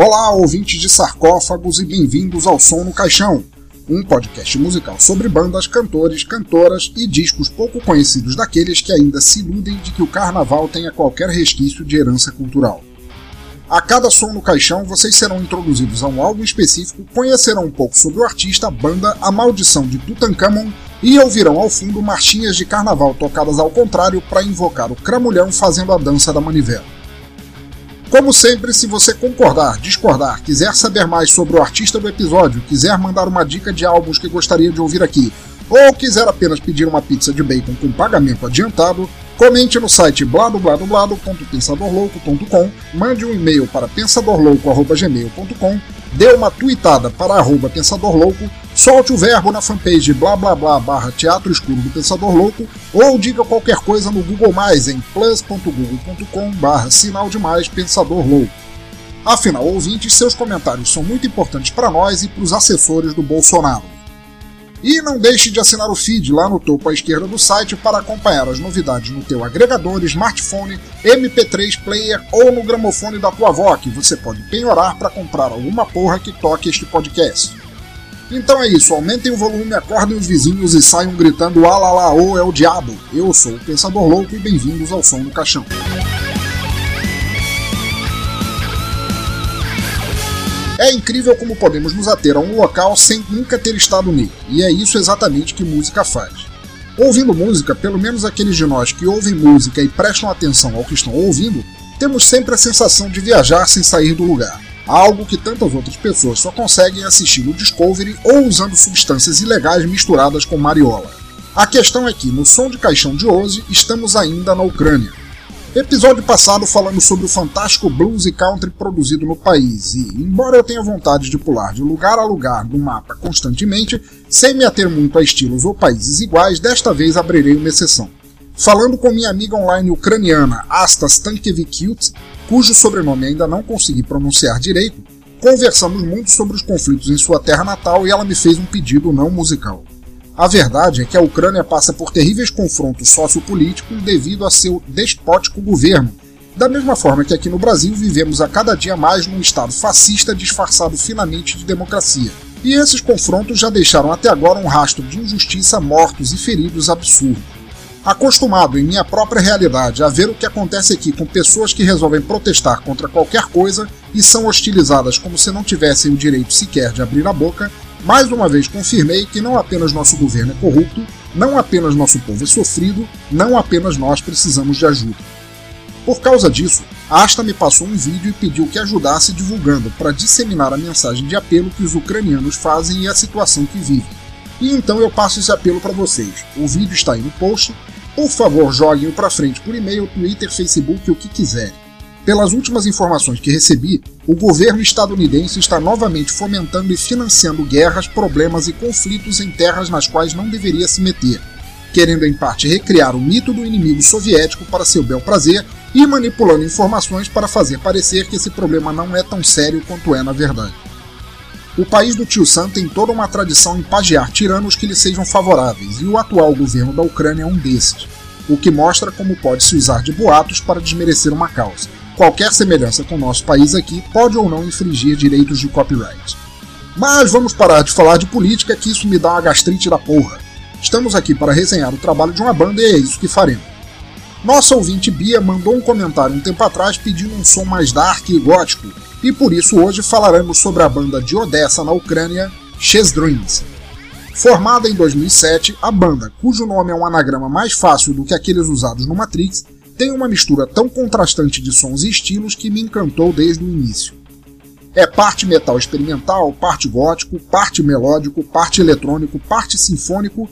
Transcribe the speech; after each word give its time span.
Olá, 0.00 0.30
ouvintes 0.30 0.80
de 0.80 0.88
sarcófagos 0.88 1.80
e 1.80 1.84
bem-vindos 1.84 2.46
ao 2.46 2.56
Som 2.60 2.84
no 2.84 2.92
Caixão, 2.92 3.42
um 3.90 4.00
podcast 4.00 4.56
musical 4.56 4.94
sobre 4.96 5.28
bandas, 5.28 5.66
cantores, 5.66 6.22
cantoras 6.22 6.92
e 6.96 7.04
discos 7.04 7.48
pouco 7.48 7.80
conhecidos 7.80 8.36
daqueles 8.36 8.80
que 8.80 8.92
ainda 8.92 9.20
se 9.20 9.40
iludem 9.40 9.76
de 9.78 9.90
que 9.90 10.00
o 10.00 10.06
carnaval 10.06 10.68
tenha 10.68 10.92
qualquer 10.92 11.28
resquício 11.30 11.84
de 11.84 11.96
herança 11.96 12.30
cultural. 12.30 12.80
A 13.68 13.82
cada 13.82 14.08
som 14.08 14.32
no 14.32 14.40
caixão, 14.40 14.84
vocês 14.84 15.16
serão 15.16 15.42
introduzidos 15.42 16.04
a 16.04 16.06
um 16.06 16.22
álbum 16.22 16.44
específico, 16.44 17.04
conhecerão 17.12 17.64
um 17.64 17.70
pouco 17.72 17.98
sobre 17.98 18.20
o 18.20 18.24
artista, 18.24 18.68
a 18.68 18.70
banda, 18.70 19.18
a 19.20 19.32
maldição 19.32 19.84
de 19.84 19.98
Tutankhamon 19.98 20.70
e 21.02 21.18
ouvirão 21.18 21.58
ao 21.58 21.68
fundo 21.68 22.00
marchinhas 22.00 22.54
de 22.54 22.64
carnaval 22.64 23.14
tocadas 23.14 23.58
ao 23.58 23.68
contrário 23.68 24.22
para 24.30 24.44
invocar 24.44 24.92
o 24.92 24.96
cramulhão 24.96 25.50
fazendo 25.50 25.92
a 25.92 25.98
dança 25.98 26.32
da 26.32 26.40
manivela. 26.40 26.97
Como 28.10 28.32
sempre, 28.32 28.72
se 28.72 28.86
você 28.86 29.12
concordar, 29.12 29.78
discordar, 29.78 30.42
quiser 30.42 30.74
saber 30.74 31.06
mais 31.06 31.30
sobre 31.30 31.56
o 31.56 31.62
artista 31.62 32.00
do 32.00 32.08
episódio, 32.08 32.62
quiser 32.62 32.96
mandar 32.98 33.28
uma 33.28 33.44
dica 33.44 33.72
de 33.72 33.84
álbuns 33.84 34.18
que 34.18 34.28
gostaria 34.28 34.72
de 34.72 34.80
ouvir 34.80 35.02
aqui, 35.02 35.32
ou 35.68 35.92
quiser 35.92 36.26
apenas 36.26 36.58
pedir 36.58 36.86
uma 36.86 37.02
pizza 37.02 37.32
de 37.32 37.42
bacon 37.42 37.74
com 37.74 37.92
pagamento 37.92 38.46
adiantado, 38.46 39.08
Comente 39.38 39.78
no 39.78 39.88
site 39.88 40.24
bladobladoblado.pensadorlouco.com, 40.24 42.70
mande 42.92 43.24
um 43.24 43.32
e-mail 43.32 43.68
para 43.68 43.86
pensadorlouco.gmail.com, 43.86 45.80
dê 46.18 46.32
uma 46.32 46.50
tweetada 46.50 47.10
para 47.10 47.34
arroba 47.34 47.70
pensadorlouco, 47.70 48.50
solte 48.74 49.12
o 49.12 49.16
verbo 49.16 49.52
na 49.52 49.62
fanpage 49.62 50.12
blá 50.12 50.34
blá 50.34 50.52
blá 50.52 50.80
barra 50.80 51.12
Teatro 51.12 51.52
Escuro 51.52 51.80
do 51.80 51.90
Pensador 51.90 52.34
Louco 52.34 52.66
ou 52.92 53.16
diga 53.16 53.44
qualquer 53.44 53.76
coisa 53.76 54.10
no 54.10 54.20
Google 54.24 54.52
Mais 54.52 54.88
em 54.88 55.00
plus.google.com 55.14 56.50
barra 56.56 56.90
sinal 56.90 57.30
de 57.30 57.38
mais 57.38 57.68
Pensador 57.68 58.26
Louco. 58.26 58.52
Afinal, 59.24 59.64
ouvintes, 59.64 60.12
seus 60.12 60.34
comentários 60.34 60.92
são 60.92 61.04
muito 61.04 61.24
importantes 61.24 61.70
para 61.70 61.88
nós 61.88 62.24
e 62.24 62.28
para 62.28 62.42
os 62.42 62.52
assessores 62.52 63.14
do 63.14 63.22
Bolsonaro. 63.22 63.97
E 64.82 65.02
não 65.02 65.18
deixe 65.18 65.50
de 65.50 65.58
assinar 65.58 65.90
o 65.90 65.96
feed 65.96 66.32
lá 66.32 66.48
no 66.48 66.60
topo 66.60 66.88
à 66.88 66.94
esquerda 66.94 67.26
do 67.26 67.38
site 67.38 67.74
para 67.74 67.98
acompanhar 67.98 68.48
as 68.48 68.60
novidades 68.60 69.10
no 69.10 69.22
teu 69.22 69.42
agregador, 69.42 70.02
smartphone, 70.04 70.78
MP3 71.04 71.82
player 71.82 72.22
ou 72.32 72.52
no 72.52 72.62
gramofone 72.62 73.18
da 73.18 73.32
tua 73.32 73.48
avó, 73.48 73.76
que 73.76 73.90
você 73.90 74.16
pode 74.16 74.40
penhorar 74.42 74.96
para 74.96 75.10
comprar 75.10 75.50
alguma 75.50 75.84
porra 75.84 76.18
que 76.18 76.32
toque 76.32 76.68
este 76.68 76.86
podcast. 76.86 77.56
Então 78.30 78.62
é 78.62 78.68
isso, 78.68 78.94
aumentem 78.94 79.32
o 79.32 79.36
volume, 79.36 79.74
acordem 79.74 80.16
os 80.16 80.26
vizinhos 80.26 80.74
e 80.74 80.82
saiam 80.82 81.14
gritando 81.14 81.66
Alalaô 81.66 82.36
é 82.38 82.42
o 82.42 82.52
diabo. 82.52 82.94
Eu 83.12 83.32
sou 83.32 83.54
o 83.54 83.58
Pensador 83.58 84.06
Louco 84.06 84.34
e 84.34 84.38
bem-vindos 84.38 84.92
ao 84.92 85.02
Som 85.02 85.22
do 85.22 85.30
Caixão. 85.30 85.64
É 90.78 90.92
incrível 90.92 91.34
como 91.34 91.56
podemos 91.56 91.92
nos 91.92 92.06
ater 92.06 92.36
a 92.36 92.40
um 92.40 92.54
local 92.54 92.96
sem 92.96 93.24
nunca 93.28 93.58
ter 93.58 93.74
estado 93.74 94.12
nele, 94.12 94.30
e 94.48 94.62
é 94.62 94.70
isso 94.70 94.96
exatamente 94.96 95.52
que 95.52 95.64
música 95.64 96.04
faz. 96.04 96.46
Ouvindo 96.96 97.34
música, 97.34 97.74
pelo 97.74 97.98
menos 97.98 98.24
aqueles 98.24 98.56
de 98.56 98.64
nós 98.64 98.92
que 98.92 99.04
ouvem 99.04 99.34
música 99.34 99.82
e 99.82 99.88
prestam 99.88 100.30
atenção 100.30 100.76
ao 100.76 100.84
que 100.84 100.94
estão 100.94 101.12
ouvindo, 101.12 101.64
temos 101.98 102.28
sempre 102.28 102.54
a 102.54 102.58
sensação 102.58 103.10
de 103.10 103.20
viajar 103.20 103.66
sem 103.66 103.82
sair 103.82 104.14
do 104.14 104.22
lugar, 104.22 104.60
algo 104.86 105.26
que 105.26 105.36
tantas 105.36 105.74
outras 105.74 105.96
pessoas 105.96 106.38
só 106.38 106.52
conseguem 106.52 107.02
assistindo 107.02 107.52
Discovery 107.52 108.16
ou 108.22 108.46
usando 108.46 108.76
substâncias 108.76 109.40
ilegais 109.40 109.84
misturadas 109.84 110.44
com 110.44 110.56
mariola. 110.56 111.10
A 111.56 111.66
questão 111.66 112.06
é 112.06 112.12
que, 112.12 112.28
no 112.28 112.46
som 112.46 112.70
de 112.70 112.78
caixão 112.78 113.16
de 113.16 113.26
hoje, 113.26 113.64
estamos 113.68 114.14
ainda 114.14 114.54
na 114.54 114.62
Ucrânia, 114.62 115.12
Episódio 115.78 116.24
passado 116.24 116.66
falamos 116.66 117.04
sobre 117.04 117.26
o 117.26 117.28
fantástico 117.28 117.88
blues 117.88 118.26
e 118.26 118.32
country 118.32 118.68
produzido 118.68 119.24
no 119.24 119.36
país, 119.36 119.94
e, 119.94 120.08
embora 120.20 120.56
eu 120.56 120.64
tenha 120.64 120.82
vontade 120.82 121.30
de 121.30 121.38
pular 121.38 121.72
de 121.72 121.82
lugar 121.82 122.18
a 122.18 122.24
lugar 122.24 122.64
no 122.64 122.76
mapa 122.80 123.14
constantemente, 123.14 124.02
sem 124.28 124.54
me 124.54 124.64
ater 124.64 124.90
muito 124.90 125.16
a 125.16 125.22
estilos 125.22 125.64
ou 125.64 125.72
países 125.72 126.20
iguais, 126.20 126.58
desta 126.58 126.92
vez 126.92 127.16
abrirei 127.16 127.54
uma 127.54 127.68
exceção. 127.68 128.10
Falando 128.56 128.98
com 128.98 129.12
minha 129.12 129.30
amiga 129.30 129.54
online 129.54 129.92
ucraniana 129.92 130.64
Asta 130.68 131.06
Stankevikiut, 131.06 132.12
cujo 132.48 132.74
sobrenome 132.74 133.26
ainda 133.26 133.46
não 133.46 133.62
consegui 133.62 134.02
pronunciar 134.02 134.58
direito, 134.58 135.00
conversamos 135.40 136.02
muito 136.02 136.32
sobre 136.32 136.56
os 136.56 136.62
conflitos 136.62 137.08
em 137.08 137.16
sua 137.16 137.38
terra 137.38 137.62
natal 137.62 138.04
e 138.04 138.10
ela 138.10 138.24
me 138.24 138.34
fez 138.34 138.58
um 138.58 138.64
pedido 138.64 139.12
não 139.12 139.30
musical. 139.30 139.84
A 140.38 140.46
verdade 140.46 141.02
é 141.02 141.04
que 141.04 141.16
a 141.16 141.20
Ucrânia 141.20 141.64
passa 141.64 141.92
por 141.92 142.12
terríveis 142.12 142.48
confrontos 142.48 143.08
sociopolíticos 143.08 144.00
devido 144.04 144.46
a 144.46 144.50
seu 144.52 144.80
despótico 144.86 145.60
governo, 145.60 146.14
da 146.54 146.68
mesma 146.68 146.94
forma 146.94 147.24
que 147.24 147.34
aqui 147.34 147.48
no 147.48 147.58
Brasil 147.58 147.92
vivemos 147.92 148.40
a 148.40 148.46
cada 148.46 148.76
dia 148.76 148.96
mais 148.96 149.26
num 149.26 149.40
estado 149.40 149.72
fascista 149.72 150.36
disfarçado 150.36 150.96
finamente 150.96 151.58
de 151.58 151.64
democracia. 151.64 152.30
E 152.62 152.72
esses 152.72 153.00
confrontos 153.00 153.58
já 153.58 153.68
deixaram 153.68 154.12
até 154.12 154.28
agora 154.28 154.60
um 154.60 154.68
rastro 154.68 155.02
de 155.02 155.18
injustiça, 155.18 155.80
mortos 155.80 156.32
e 156.32 156.36
feridos 156.36 156.88
absurdo. 156.88 157.42
Acostumado 158.04 158.78
em 158.78 158.84
minha 158.84 159.04
própria 159.04 159.42
realidade 159.42 160.04
a 160.04 160.08
ver 160.08 160.28
o 160.28 160.34
que 160.34 160.46
acontece 160.46 160.92
aqui 160.92 161.10
com 161.10 161.26
pessoas 161.26 161.72
que 161.72 161.82
resolvem 161.82 162.20
protestar 162.20 162.80
contra 162.82 163.08
qualquer 163.08 163.46
coisa 163.46 163.88
e 164.14 164.22
são 164.22 164.46
hostilizadas 164.46 165.18
como 165.18 165.36
se 165.36 165.50
não 165.50 165.64
tivessem 165.64 166.12
o 166.12 166.16
direito 166.16 166.54
sequer 166.54 166.92
de 166.92 167.02
abrir 167.02 167.26
a 167.26 167.32
boca, 167.32 167.72
mais 168.04 168.30
uma 168.30 168.48
vez 168.48 168.68
confirmei 168.68 169.26
que 169.26 169.40
não 169.40 169.58
apenas 169.58 169.92
nosso 169.92 170.16
governo 170.16 170.52
é 170.52 170.56
corrupto, 170.60 171.06
não 171.34 171.58
apenas 171.58 171.94
nosso 171.94 172.18
povo 172.20 172.42
é 172.44 172.46
sofrido, 172.46 173.08
não 173.30 173.58
apenas 173.58 173.96
nós 173.96 174.20
precisamos 174.20 174.76
de 174.76 174.86
ajuda. 174.86 175.16
Por 176.04 176.20
causa 176.20 176.48
disso, 176.48 176.82
a 177.10 177.22
Asta 177.22 177.42
me 177.42 177.52
passou 177.52 177.86
um 177.86 177.96
vídeo 177.96 178.30
e 178.30 178.32
pediu 178.32 178.66
que 178.66 178.78
ajudasse 178.78 179.32
divulgando 179.32 179.90
para 179.98 180.12
disseminar 180.12 180.72
a 180.72 180.78
mensagem 180.78 181.26
de 181.26 181.36
apelo 181.36 181.70
que 181.70 181.82
os 181.82 181.94
ucranianos 181.94 182.56
fazem 182.56 183.02
e 183.02 183.08
a 183.08 183.14
situação 183.14 183.66
que 183.66 183.78
vivem. 183.78 184.06
E 184.60 184.72
então 184.72 184.98
eu 185.00 185.10
passo 185.10 185.38
esse 185.38 185.52
apelo 185.52 185.80
para 185.80 185.92
vocês. 185.92 186.44
O 186.56 186.66
vídeo 186.66 186.94
está 186.94 187.12
aí 187.12 187.20
no 187.20 187.30
post. 187.32 187.74
Por 188.16 188.30
favor, 188.30 188.72
joguem-o 188.72 189.12
para 189.12 189.30
frente 189.30 189.60
por 189.60 189.74
e-mail, 189.74 190.08
Twitter, 190.08 190.50
Facebook, 190.50 191.10
o 191.10 191.14
que 191.14 191.28
quiserem. 191.28 191.87
Pelas 192.28 192.52
últimas 192.52 192.84
informações 192.84 193.40
que 193.40 193.50
recebi, 193.50 194.02
o 194.26 194.36
governo 194.36 194.82
estadunidense 194.82 195.58
está 195.58 195.80
novamente 195.80 196.30
fomentando 196.30 196.92
e 196.92 196.96
financiando 196.98 197.64
guerras, 197.64 198.06
problemas 198.06 198.68
e 198.68 198.74
conflitos 198.74 199.40
em 199.40 199.50
terras 199.50 199.88
nas 199.88 200.06
quais 200.06 200.34
não 200.34 200.46
deveria 200.46 200.86
se 200.86 201.00
meter, 201.00 201.40
querendo 201.94 202.26
em 202.26 202.34
parte 202.34 202.68
recriar 202.68 203.16
o 203.16 203.18
mito 203.18 203.50
do 203.54 203.64
inimigo 203.64 204.02
soviético 204.02 204.66
para 204.66 204.84
seu 204.84 205.02
bel 205.02 205.22
prazer 205.22 205.64
e 205.94 206.06
manipulando 206.06 206.64
informações 206.64 207.28
para 207.28 207.48
fazer 207.48 207.78
parecer 207.78 208.26
que 208.26 208.36
esse 208.36 208.50
problema 208.50 208.92
não 208.92 209.16
é 209.16 209.22
tão 209.22 209.42
sério 209.42 209.82
quanto 209.88 210.14
é 210.14 210.22
na 210.22 210.32
verdade. 210.32 210.74
O 211.78 211.86
país 211.86 212.14
do 212.14 212.26
tio 212.26 212.44
Sam 212.44 212.68
tem 212.68 212.86
toda 212.86 213.10
uma 213.10 213.26
tradição 213.26 213.78
em 213.78 213.82
pagear 213.82 214.30
tiranos 214.30 214.76
que 214.76 214.84
lhe 214.84 214.94
sejam 214.94 215.24
favoráveis, 215.24 216.02
e 216.02 216.04
o 216.04 216.18
atual 216.18 216.54
governo 216.54 216.92
da 216.92 217.00
Ucrânia 217.00 217.44
é 217.44 217.46
um 217.46 217.56
desses, 217.56 218.06
o 218.46 218.58
que 218.58 218.70
mostra 218.70 219.10
como 219.10 219.34
pode 219.36 219.64
se 219.64 219.74
usar 219.74 220.02
de 220.02 220.12
boatos 220.12 220.60
para 220.60 220.78
desmerecer 220.78 221.32
uma 221.32 221.48
causa 221.48 221.88
qualquer 222.18 222.52
semelhança 222.52 223.04
com 223.04 223.14
o 223.14 223.18
nosso 223.18 223.44
país 223.44 223.76
aqui 223.76 224.02
pode 224.12 224.36
ou 224.36 224.50
não 224.50 224.64
infringir 224.64 225.16
direitos 225.16 225.60
de 225.60 225.68
copyright. 225.68 226.36
Mas 226.96 227.30
vamos 227.30 227.52
parar 227.52 227.82
de 227.82 227.92
falar 227.92 228.16
de 228.16 228.26
política, 228.26 228.74
que 228.74 228.90
isso 228.90 229.06
me 229.06 229.20
dá 229.20 229.30
uma 229.30 229.40
gastrite 229.40 229.88
da 229.88 229.96
porra. 229.96 230.40
Estamos 230.82 231.14
aqui 231.14 231.32
para 231.32 231.52
resenhar 231.52 231.94
o 231.94 231.96
trabalho 231.96 232.32
de 232.32 232.42
uma 232.42 232.52
banda 232.52 232.82
e 232.82 232.86
é 232.86 232.98
isso 232.98 233.20
que 233.20 233.28
faremos. 233.28 233.62
Nossa 234.44 234.74
ouvinte 234.74 235.12
Bia 235.12 235.40
mandou 235.40 235.76
um 235.76 235.80
comentário 235.80 236.34
um 236.34 236.40
tempo 236.40 236.62
atrás 236.64 236.96
pedindo 236.96 237.36
um 237.36 237.44
som 237.44 237.64
mais 237.64 237.92
dark 237.92 238.28
e 238.28 238.40
gótico, 238.40 238.88
e 239.22 239.32
por 239.32 239.52
isso 239.52 239.78
hoje 239.78 240.02
falaremos 240.02 240.58
sobre 240.58 240.82
a 240.82 240.88
banda 240.88 241.22
de 241.22 241.36
Odessa, 241.36 241.84
na 241.84 241.92
Ucrânia, 241.92 242.50
Chess 242.80 243.12
Dreams. 243.12 243.62
Formada 244.34 244.88
em 244.88 244.94
2007, 244.94 245.76
a 245.80 245.90
banda, 245.90 246.32
cujo 246.40 246.66
nome 246.66 246.90
é 246.90 246.94
um 246.94 247.06
anagrama 247.06 247.48
mais 247.48 247.72
fácil 247.74 248.12
do 248.12 248.24
que 248.24 248.34
aqueles 248.34 248.66
usados 248.66 249.06
no 249.06 249.14
Matrix, 249.14 249.64
tem 249.98 250.12
uma 250.12 250.28
mistura 250.28 250.64
tão 250.64 250.88
contrastante 250.88 251.60
de 251.60 251.72
sons 251.72 252.04
e 252.04 252.08
estilos 252.08 252.54
que 252.54 252.70
me 252.70 252.80
encantou 252.80 253.32
desde 253.32 253.64
o 253.64 253.68
início. 253.68 254.14
É 254.94 255.06
parte 255.06 255.44
metal 255.44 255.76
experimental, 255.76 256.52
parte 256.52 256.88
gótico, 256.88 257.38
parte 257.38 257.82
melódico, 257.82 258.42
parte 258.44 258.80
eletrônico, 258.80 259.40
parte 259.40 259.76
sinfônico. 259.76 260.48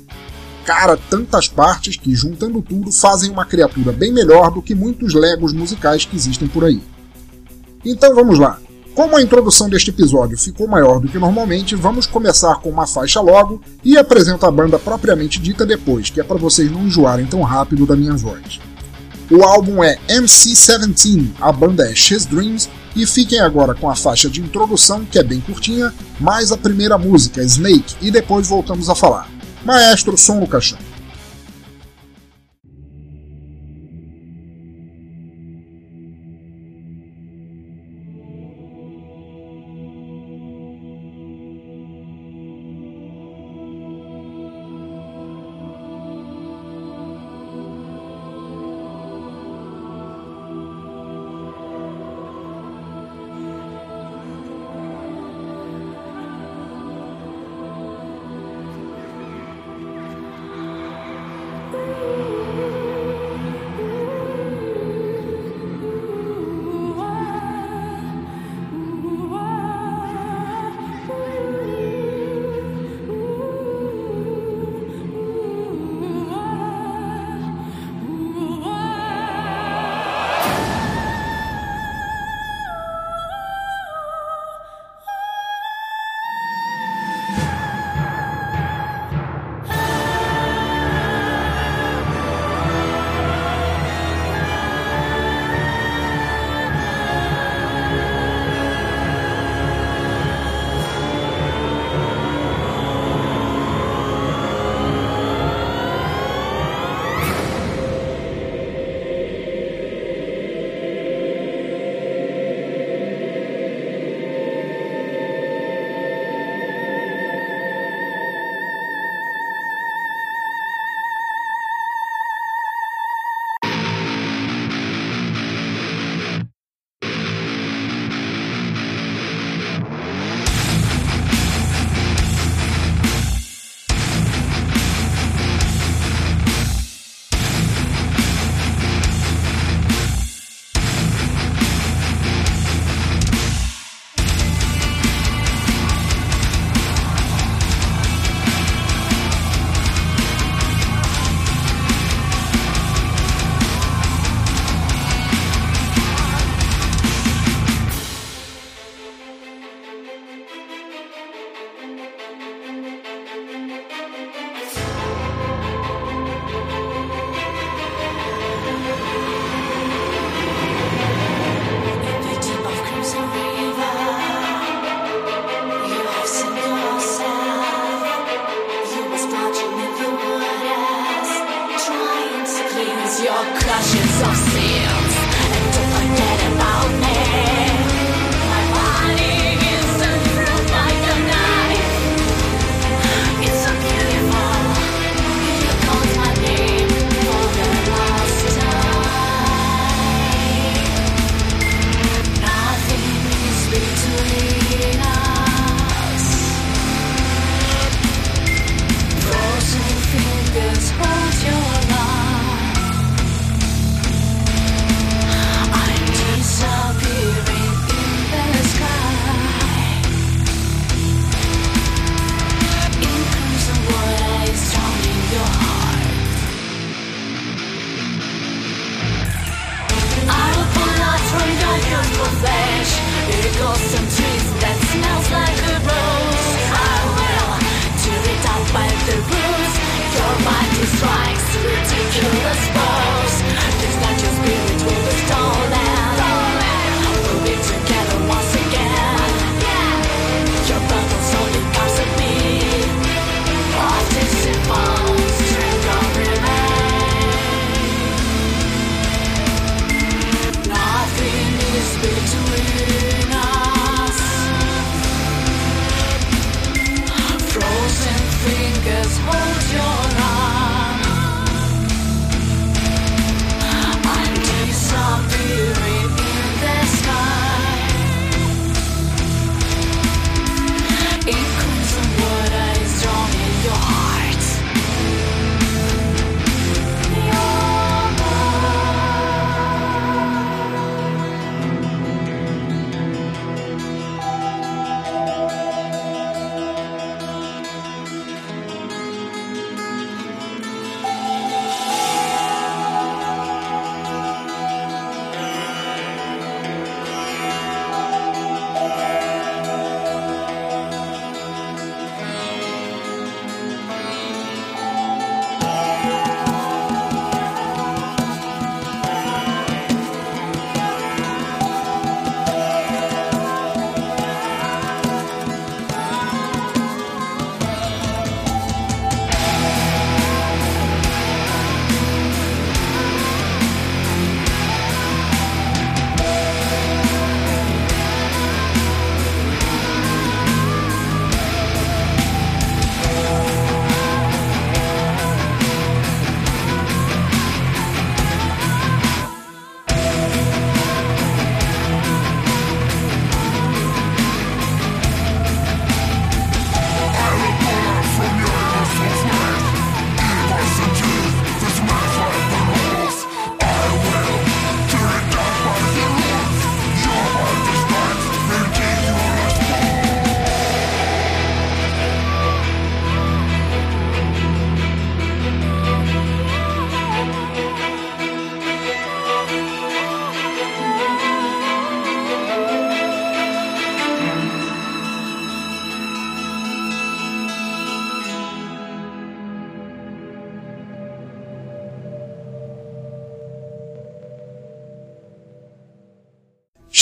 Cara, 0.64 0.96
tantas 0.96 1.46
partes 1.48 1.96
que, 1.96 2.14
juntando 2.14 2.60
tudo, 2.60 2.90
fazem 2.90 3.31
uma 3.31 3.44
criatura 3.44 3.93
bem 3.93 4.12
melhor 4.12 4.50
do 4.50 4.60
que 4.60 4.75
muitos 4.75 5.14
legos 5.14 5.52
musicais 5.52 6.04
que 6.04 6.16
existem 6.16 6.49
por 6.49 6.64
aí. 6.64 6.82
Então 7.84 8.14
vamos 8.16 8.40
lá. 8.40 8.58
Como 8.96 9.16
a 9.16 9.22
introdução 9.22 9.69
deste 9.69 9.90
episódio 9.90 10.37
ficou 10.37 10.66
maior 10.66 10.99
do 10.99 11.08
que 11.08 11.19
normalmente, 11.19 11.76
vamos 11.76 12.06
começar 12.06 12.56
com 12.56 12.70
uma 12.70 12.87
faixa 12.87 13.20
logo 13.20 13.60
e 13.84 13.96
apresento 13.96 14.44
a 14.44 14.50
banda 14.50 14.78
propriamente 14.78 15.38
dita 15.38 15.64
depois, 15.64 16.10
que 16.10 16.20
é 16.20 16.25
para 16.25 16.38
vocês 16.38 16.70
não 16.70 16.87
enjoarem 16.87 17.26
tão 17.26 17.42
rápido 17.42 17.87
da 17.87 17.94
minha 17.94 18.14
voz. 18.14 18.58
O 19.28 19.43
álbum 19.43 19.82
é 19.82 19.99
MC17, 20.08 21.32
a 21.40 21.50
banda 21.50 21.90
é 21.90 21.94
X 21.94 22.26
Dreams, 22.26 22.69
e 22.94 23.05
fiquem 23.05 23.40
agora 23.40 23.75
com 23.75 23.90
a 23.90 23.96
faixa 23.96 24.31
de 24.31 24.40
introdução, 24.40 25.05
que 25.05 25.19
é 25.19 25.23
bem 25.23 25.40
curtinha, 25.40 25.93
mais 26.20 26.52
a 26.52 26.56
primeira 26.56 26.96
música, 26.96 27.43
Snake, 27.43 27.96
e 28.00 28.11
depois 28.11 28.46
voltamos 28.46 28.88
a 28.88 28.94
falar. 28.94 29.28
Maestro, 29.64 30.17
som 30.17 30.37
no 30.38 30.46
caixão. 30.46 30.78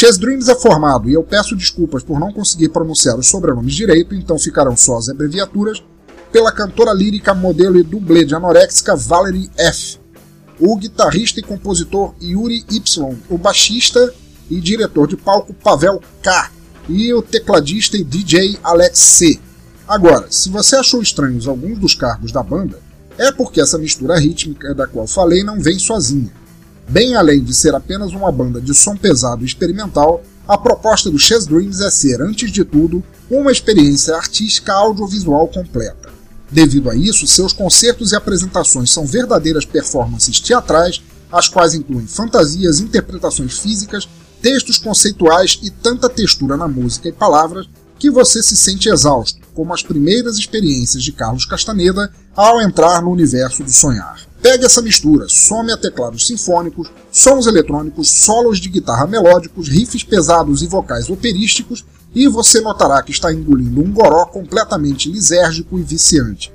Chess 0.05 0.19
Dreams 0.19 0.51
é 0.51 0.55
formado, 0.55 1.09
e 1.09 1.15
eu 1.15 1.23
peço 1.23 1.57
desculpas 1.57 2.03
por 2.03 2.21
não 2.21 2.31
conseguir 2.31 2.69
pronunciar 2.69 3.19
os 3.19 3.27
sobrenomes 3.27 3.73
direito, 3.73 4.15
então 4.15 4.39
ficarão 4.39 4.77
só 4.77 4.99
as 4.99 5.09
abreviaturas, 5.09 5.83
pela 6.31 6.53
cantora 6.53 6.93
lírica, 6.93 7.33
modelo 7.33 7.79
e 7.79 7.83
dublê 7.83 8.23
de 8.23 8.35
anoréxica 8.35 8.95
Valerie 8.95 9.51
F., 9.57 9.99
o 10.61 10.77
guitarrista 10.77 11.41
e 11.41 11.43
compositor 11.43 12.15
Yuri 12.21 12.67
Y., 12.71 13.17
o 13.31 13.39
baixista 13.39 14.13
e 14.51 14.61
diretor 14.61 15.09
de 15.09 15.17
palco 15.17 15.55
Pavel 15.55 16.03
K., 16.23 16.51
e 16.87 17.11
o 17.15 17.23
tecladista 17.23 17.97
e 17.97 18.05
DJ 18.05 18.59
Alex 18.63 18.99
C. 18.99 19.41
Agora, 19.89 20.27
se 20.29 20.51
você 20.51 20.77
achou 20.77 21.01
estranhos 21.01 21.49
alguns 21.49 21.79
dos 21.79 21.95
cargos 21.95 22.31
da 22.31 22.43
banda, 22.43 22.79
é 23.17 23.33
porque 23.33 23.59
essa 23.59 23.79
mistura 23.79 24.19
rítmica 24.19 24.75
da 24.75 24.87
qual 24.87 25.07
falei 25.07 25.43
não 25.43 25.59
vem 25.59 25.79
sozinha. 25.79 26.44
Bem 26.89 27.15
além 27.15 27.43
de 27.43 27.55
ser 27.55 27.75
apenas 27.75 28.13
uma 28.13 28.31
banda 28.31 28.61
de 28.61 28.75
som 28.75 28.97
pesado 28.97 29.43
e 29.43 29.47
experimental, 29.47 30.23
a 30.47 30.59
proposta 30.59 31.11
do 31.11 31.19
Chess 31.19 31.47
Dreams 31.47 31.81
é 31.81 31.91
ser, 31.91 32.21
antes 32.21 32.53
de 32.53 32.65
tudo, 32.65 33.03
uma 33.31 33.51
experiência 33.51 34.15
artística 34.15 34.73
audiovisual 34.73 35.49
completa. 35.49 36.13
Devido 36.51 36.91
a 36.91 36.95
isso, 36.95 37.27
seus 37.27 37.53
concertos 37.53 38.13
e 38.13 38.17
apresentações 38.17 38.93
são 38.93 39.07
verdadeiras 39.07 39.65
performances 39.65 40.39
teatrais, 40.39 41.03
as 41.33 41.49
quais 41.49 41.75
incluem 41.75 42.07
fantasias, 42.07 42.79
interpretações 42.79 43.59
físicas, 43.59 44.07
textos 44.43 44.77
conceituais 44.77 45.59
e 45.63 45.71
tanta 45.71 46.09
textura 46.09 46.57
na 46.57 46.69
música 46.69 47.09
e 47.09 47.13
palavras 47.13 47.67
que 47.99 48.11
você 48.11 48.43
se 48.43 48.57
sente 48.57 48.91
exausto, 48.91 49.41
como 49.55 49.73
as 49.73 49.83
primeiras 49.83 50.37
experiências 50.37 51.03
de 51.03 51.13
Carlos 51.13 51.47
Castaneda 51.47 52.13
ao 52.37 52.61
entrar 52.61 53.01
no 53.01 53.11
universo 53.11 53.65
do 53.65 53.71
sonhar. 53.71 54.21
Pegue 54.45 54.67
essa 54.67 54.83
mistura, 54.83 55.25
some 55.27 55.73
a 55.73 55.77
teclados 55.79 56.27
sinfônicos, 56.27 56.91
sons 57.11 57.47
eletrônicos, 57.47 58.11
solos 58.11 58.61
de 58.61 58.69
guitarra 58.69 59.07
melódicos, 59.07 59.69
riffs 59.69 60.05
pesados 60.05 60.61
e 60.61 60.67
vocais 60.67 61.09
operísticos, 61.09 61.83
e 62.15 62.29
você 62.29 62.61
notará 62.61 63.03
que 63.03 63.11
está 63.11 63.33
engolindo 63.33 63.81
um 63.81 63.91
goró 63.91 64.27
completamente 64.27 65.11
lisérgico 65.11 65.79
e 65.79 65.83
viciante. 65.83 66.53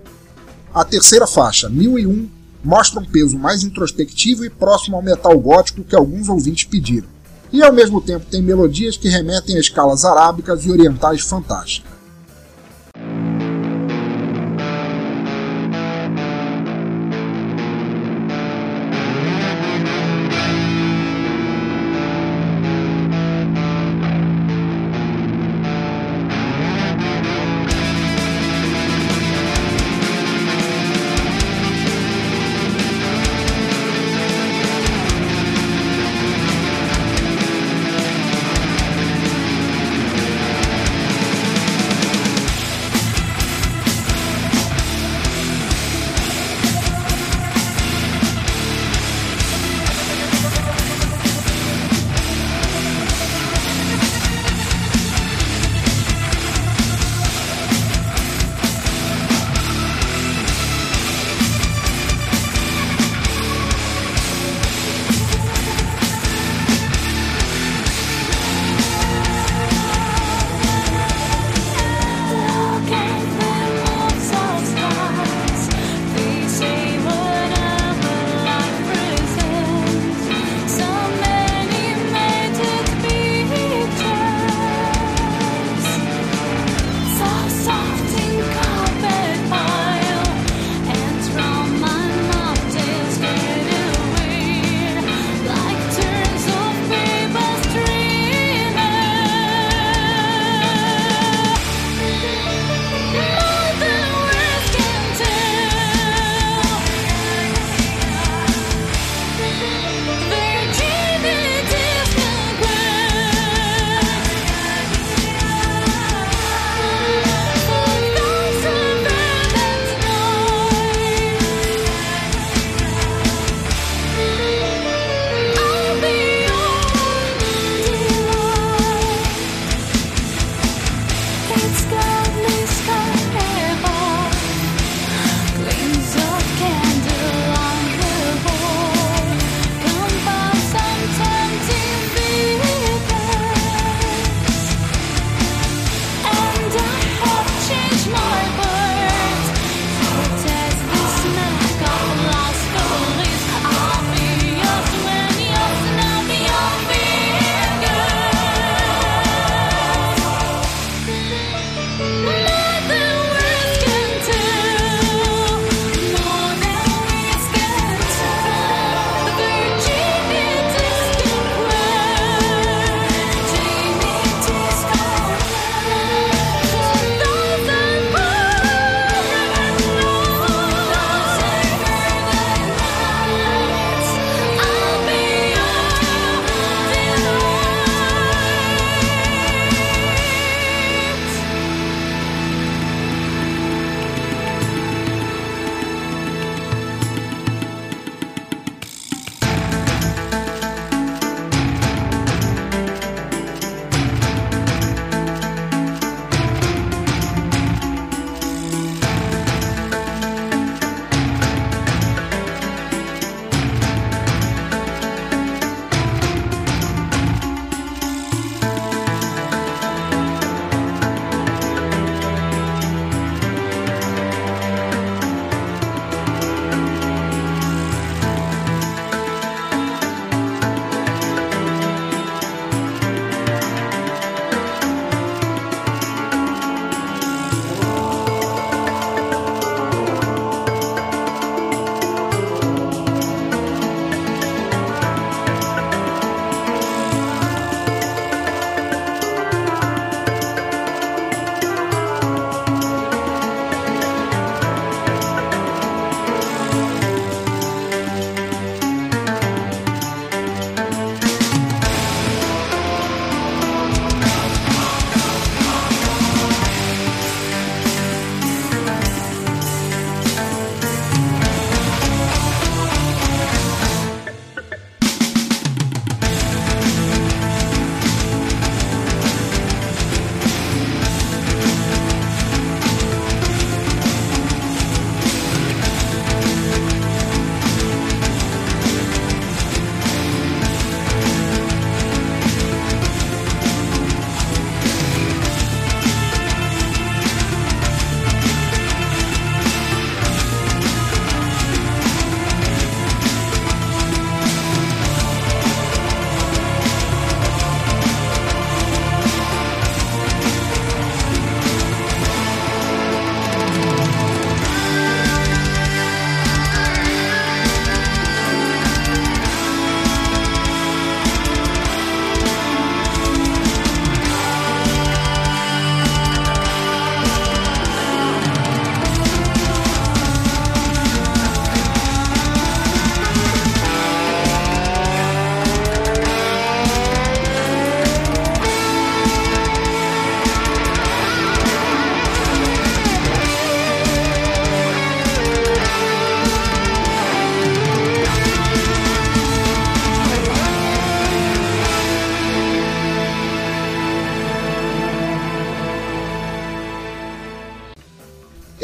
A 0.72 0.86
terceira 0.86 1.26
faixa, 1.26 1.68
1001, 1.68 2.30
mostra 2.64 3.00
um 3.00 3.06
peso 3.06 3.40
mais 3.40 3.64
introspectivo 3.64 4.46
e 4.46 4.52
próximo 4.52 4.96
ao 4.96 5.02
metal 5.02 5.40
gótico 5.40 5.84
que 5.84 5.96
alguns 5.96 6.30
ouvintes 6.30 6.66
pediram, 6.66 7.08
e 7.52 7.64
ao 7.64 7.74
mesmo 7.74 8.00
tempo 8.00 8.28
tem 8.30 8.44
melodias 8.44 8.98
que 8.98 9.10
remetem 9.10 9.58
a 9.58 9.60
escalas 9.60 10.06
arábicas 10.06 10.64
e 10.64 10.70
orientais 10.70 11.22
fantásticas. 11.22 11.99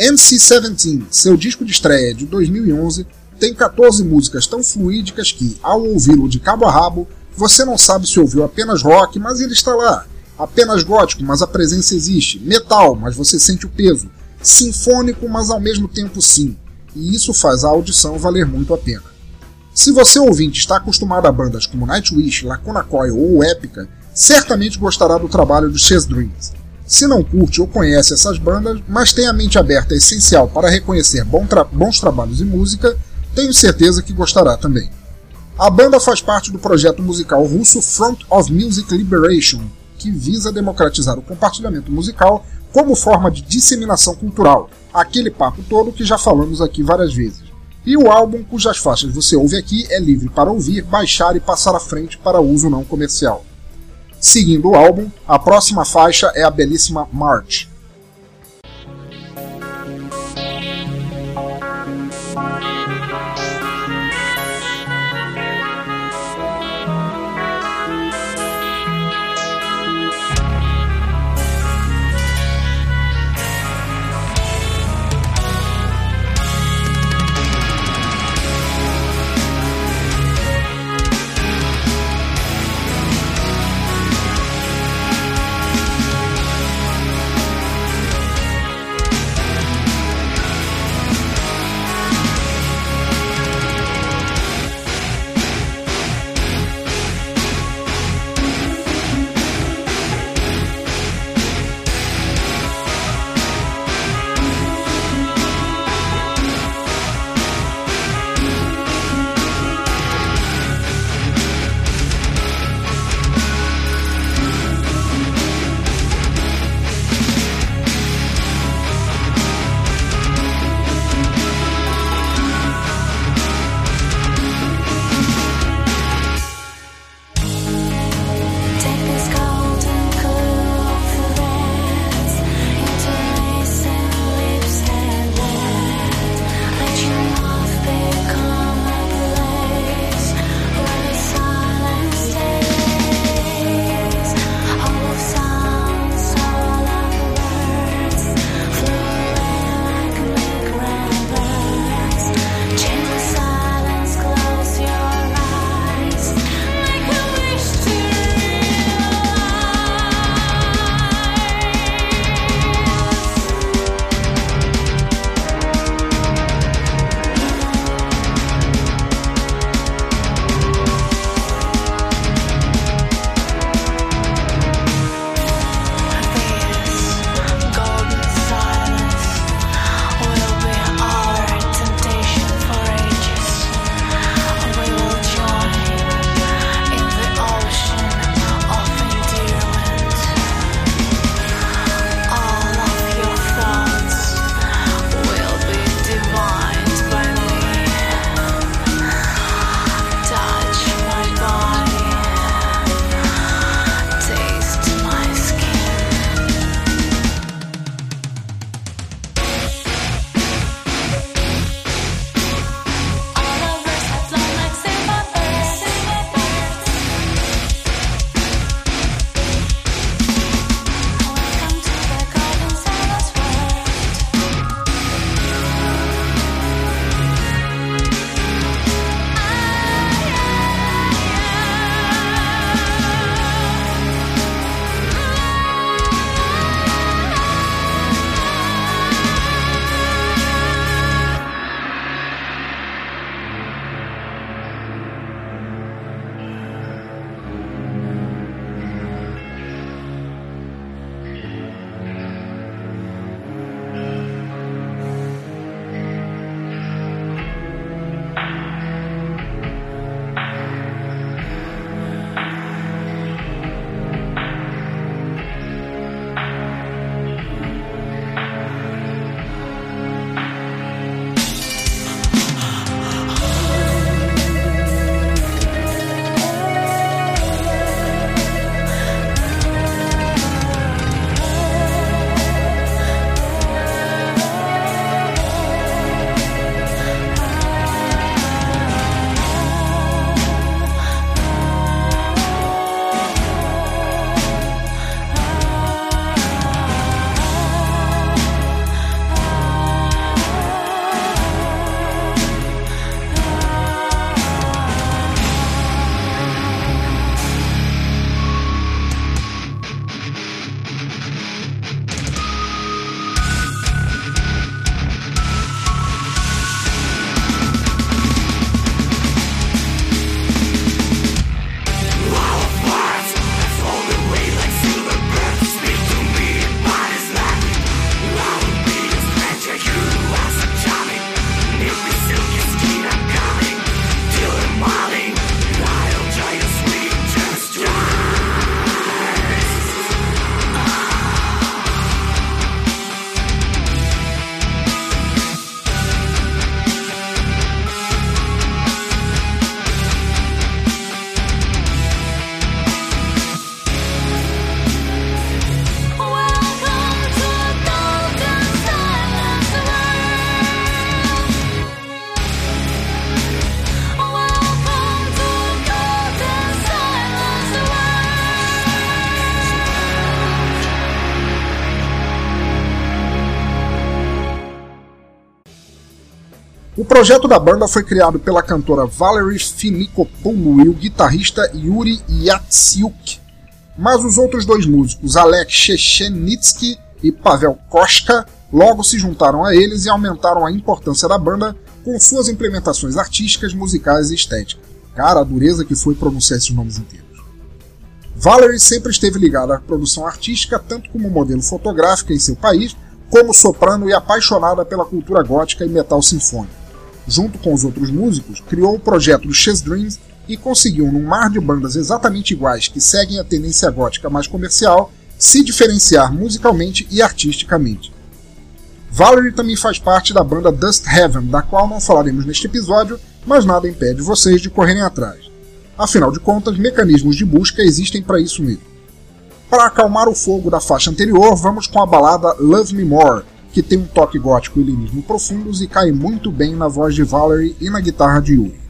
NC-17, 0.05 1.05
seu 1.09 1.35
disco 1.35 1.65
de 1.65 1.71
estreia 1.71 2.13
de 2.13 2.27
2011, 2.27 3.07
tem 3.39 3.55
14 3.55 4.03
músicas 4.03 4.45
tão 4.45 4.63
fluídicas 4.63 5.31
que, 5.31 5.57
ao 5.63 5.83
ouvi-lo 5.83 6.29
de 6.29 6.39
cabo 6.39 6.65
a 6.65 6.71
rabo, 6.71 7.07
você 7.35 7.65
não 7.65 7.75
sabe 7.75 8.07
se 8.07 8.19
ouviu 8.19 8.43
apenas 8.43 8.83
rock, 8.83 9.17
mas 9.17 9.41
ele 9.41 9.53
está 9.53 9.73
lá. 9.73 10.05
Apenas 10.37 10.83
gótico, 10.83 11.23
mas 11.23 11.41
a 11.41 11.47
presença 11.47 11.95
existe. 11.95 12.39
Metal, 12.39 12.95
mas 12.95 13.15
você 13.15 13.39
sente 13.39 13.65
o 13.65 13.69
peso. 13.69 14.07
Sinfônico, 14.43 15.27
mas 15.27 15.49
ao 15.49 15.59
mesmo 15.59 15.87
tempo 15.87 16.21
sim. 16.21 16.55
E 16.95 17.15
isso 17.15 17.33
faz 17.33 17.63
a 17.63 17.69
audição 17.69 18.19
valer 18.19 18.45
muito 18.45 18.75
a 18.75 18.77
pena. 18.77 19.03
Se 19.73 19.91
você 19.91 20.19
ouvinte 20.19 20.59
está 20.59 20.77
acostumado 20.77 21.25
a 21.25 21.31
bandas 21.31 21.65
como 21.65 21.85
Nightwish, 21.85 22.45
Lacuna 22.45 22.83
Coil 22.83 23.17
ou 23.17 23.43
Épica, 23.43 23.89
certamente 24.13 24.77
gostará 24.77 25.17
do 25.17 25.27
trabalho 25.27 25.71
de 25.71 25.79
Chess 25.79 26.05
Dreams. 26.05 26.53
Se 26.85 27.07
não 27.07 27.23
curte 27.23 27.59
ou 27.59 27.67
conhece 27.67 28.13
essas 28.13 28.37
bandas, 28.37 28.79
mas 28.87 29.11
tem 29.11 29.25
a 29.25 29.33
mente 29.33 29.57
aberta 29.57 29.95
é 29.95 29.97
essencial 29.97 30.47
para 30.47 30.69
reconhecer 30.69 31.25
tra 31.49 31.63
bons 31.63 31.99
trabalhos 31.99 32.39
e 32.41 32.45
música, 32.45 32.95
tenho 33.33 33.53
certeza 33.53 34.03
que 34.03 34.13
gostará 34.13 34.55
também. 34.55 34.89
A 35.57 35.69
banda 35.69 35.99
faz 35.99 36.21
parte 36.21 36.51
do 36.51 36.59
projeto 36.59 37.01
musical 37.01 37.43
russo 37.43 37.81
Front 37.81 38.19
of 38.29 38.53
Music 38.53 38.95
Liberation, 38.95 39.61
que 39.97 40.11
visa 40.11 40.51
democratizar 40.51 41.17
o 41.17 41.23
compartilhamento 41.23 41.91
musical 41.91 42.45
como 42.71 42.95
forma 42.95 43.31
de 43.31 43.41
disseminação 43.41 44.13
cultural, 44.15 44.69
aquele 44.93 45.31
papo 45.31 45.63
todo 45.67 45.91
que 45.91 46.05
já 46.05 46.17
falamos 46.17 46.61
aqui 46.61 46.83
várias 46.83 47.13
vezes. 47.13 47.43
E 47.85 47.97
o 47.97 48.11
álbum 48.11 48.43
cujas 48.43 48.77
faixas 48.77 49.13
você 49.13 49.35
ouve 49.35 49.55
aqui 49.55 49.87
é 49.89 49.99
livre 49.99 50.29
para 50.29 50.51
ouvir, 50.51 50.83
baixar 50.83 51.35
e 51.35 51.39
passar 51.39 51.75
à 51.75 51.79
frente 51.79 52.17
para 52.17 52.41
uso 52.41 52.69
não 52.69 52.83
comercial. 52.83 53.43
Seguindo 54.27 54.69
o 54.69 54.75
álbum, 54.75 55.07
a 55.27 55.37
próxima 55.37 55.85
faixa 55.85 56.31
é 56.33 56.41
a 56.41 56.49
belíssima 56.49 57.07
March, 57.13 57.69
projeto 377.15 377.47
da 377.47 377.57
banda 377.57 377.87
foi 377.87 378.03
criado 378.03 378.37
pela 378.37 378.61
cantora 378.61 379.05
Valerie 379.05 379.57
Finikopoulou 379.57 380.81
e 380.81 380.89
o 380.89 380.93
guitarrista 380.93 381.71
Yuri 381.73 382.21
Yatsiuk, 382.27 383.39
mas 383.97 384.21
os 384.25 384.37
outros 384.37 384.65
dois 384.65 384.85
músicos, 384.85 385.37
Alek 385.37 385.71
Shechenitsky 385.71 386.99
e 387.23 387.31
Pavel 387.31 387.79
Koshka, 387.89 388.45
logo 388.69 389.01
se 389.01 389.17
juntaram 389.17 389.63
a 389.63 389.73
eles 389.73 390.03
e 390.03 390.09
aumentaram 390.09 390.65
a 390.65 390.71
importância 390.73 391.25
da 391.29 391.37
banda 391.37 391.73
com 392.03 392.19
suas 392.19 392.49
implementações 392.49 393.15
artísticas, 393.15 393.73
musicais 393.73 394.29
e 394.29 394.35
estéticas. 394.35 394.83
Cara, 395.15 395.39
a 395.39 395.45
dureza 395.45 395.85
que 395.85 395.95
foi 395.95 396.15
pronunciar 396.15 396.57
esses 396.57 396.71
nomes 396.71 396.97
inteiros. 396.97 397.45
Valerie 398.35 398.77
sempre 398.77 399.11
esteve 399.11 399.39
ligada 399.39 399.75
à 399.75 399.79
produção 399.79 400.27
artística, 400.27 400.77
tanto 400.77 401.09
como 401.11 401.29
modelo 401.29 401.61
fotográfica 401.61 402.33
em 402.33 402.39
seu 402.39 402.57
país, 402.57 402.93
como 403.29 403.53
soprano 403.53 404.09
e 404.09 404.13
apaixonada 404.13 404.83
pela 404.83 405.05
cultura 405.05 405.41
gótica 405.43 405.85
e 405.85 405.87
metal 405.87 406.21
sinfônico. 406.21 406.84
Junto 407.27 407.57
com 407.59 407.73
os 407.73 407.83
outros 407.83 408.11
músicos, 408.11 408.61
criou 408.61 408.95
o 408.95 408.99
projeto 408.99 409.47
do 409.47 409.53
Chess 409.53 409.81
Dreams 409.81 410.19
e 410.47 410.55
conseguiu, 410.55 411.11
num 411.11 411.23
mar 411.23 411.49
de 411.49 411.59
bandas 411.59 411.95
exatamente 411.95 412.53
iguais 412.53 412.87
que 412.87 413.01
seguem 413.01 413.39
a 413.39 413.43
tendência 413.43 413.89
gótica 413.89 414.29
mais 414.29 414.47
comercial, 414.47 415.11
se 415.37 415.63
diferenciar 415.63 416.33
musicalmente 416.33 417.07
e 417.09 417.21
artisticamente. 417.21 418.13
Valerie 419.11 419.53
também 419.53 419.75
faz 419.75 419.97
parte 419.97 420.33
da 420.33 420.43
banda 420.43 420.71
Dust 420.71 421.05
Heaven, 421.07 421.47
da 421.47 421.61
qual 421.61 421.87
não 421.87 421.99
falaremos 421.99 422.45
neste 422.45 422.67
episódio, 422.67 423.19
mas 423.45 423.65
nada 423.65 423.87
impede 423.87 424.21
vocês 424.21 424.61
de 424.61 424.69
correrem 424.69 425.01
atrás. 425.01 425.49
Afinal 425.97 426.31
de 426.31 426.39
contas, 426.39 426.77
mecanismos 426.77 427.35
de 427.35 427.45
busca 427.45 427.81
existem 427.81 428.21
para 428.21 428.39
isso 428.39 428.61
mesmo. 428.61 428.83
Para 429.69 429.85
acalmar 429.85 430.27
o 430.27 430.35
fogo 430.35 430.69
da 430.69 430.79
faixa 430.79 431.09
anterior, 431.09 431.55
vamos 431.55 431.87
com 431.87 432.01
a 432.01 432.05
balada 432.05 432.55
Love 432.59 432.93
Me 432.93 433.05
More, 433.05 433.43
que 433.75 433.83
tem 433.83 433.97
um 433.97 434.05
toque 434.05 434.39
gótico 434.39 434.79
e 434.79 434.83
lirismo 434.83 435.21
profundos 435.21 435.81
e 435.81 435.87
cai 435.89 436.09
muito 436.09 436.49
bem 436.49 436.73
na 436.73 436.87
voz 436.87 437.13
de 437.13 437.25
Valerie 437.25 437.75
e 437.81 437.89
na 437.89 437.99
guitarra 437.99 438.39
de 438.39 438.53
Yuri. 438.53 438.84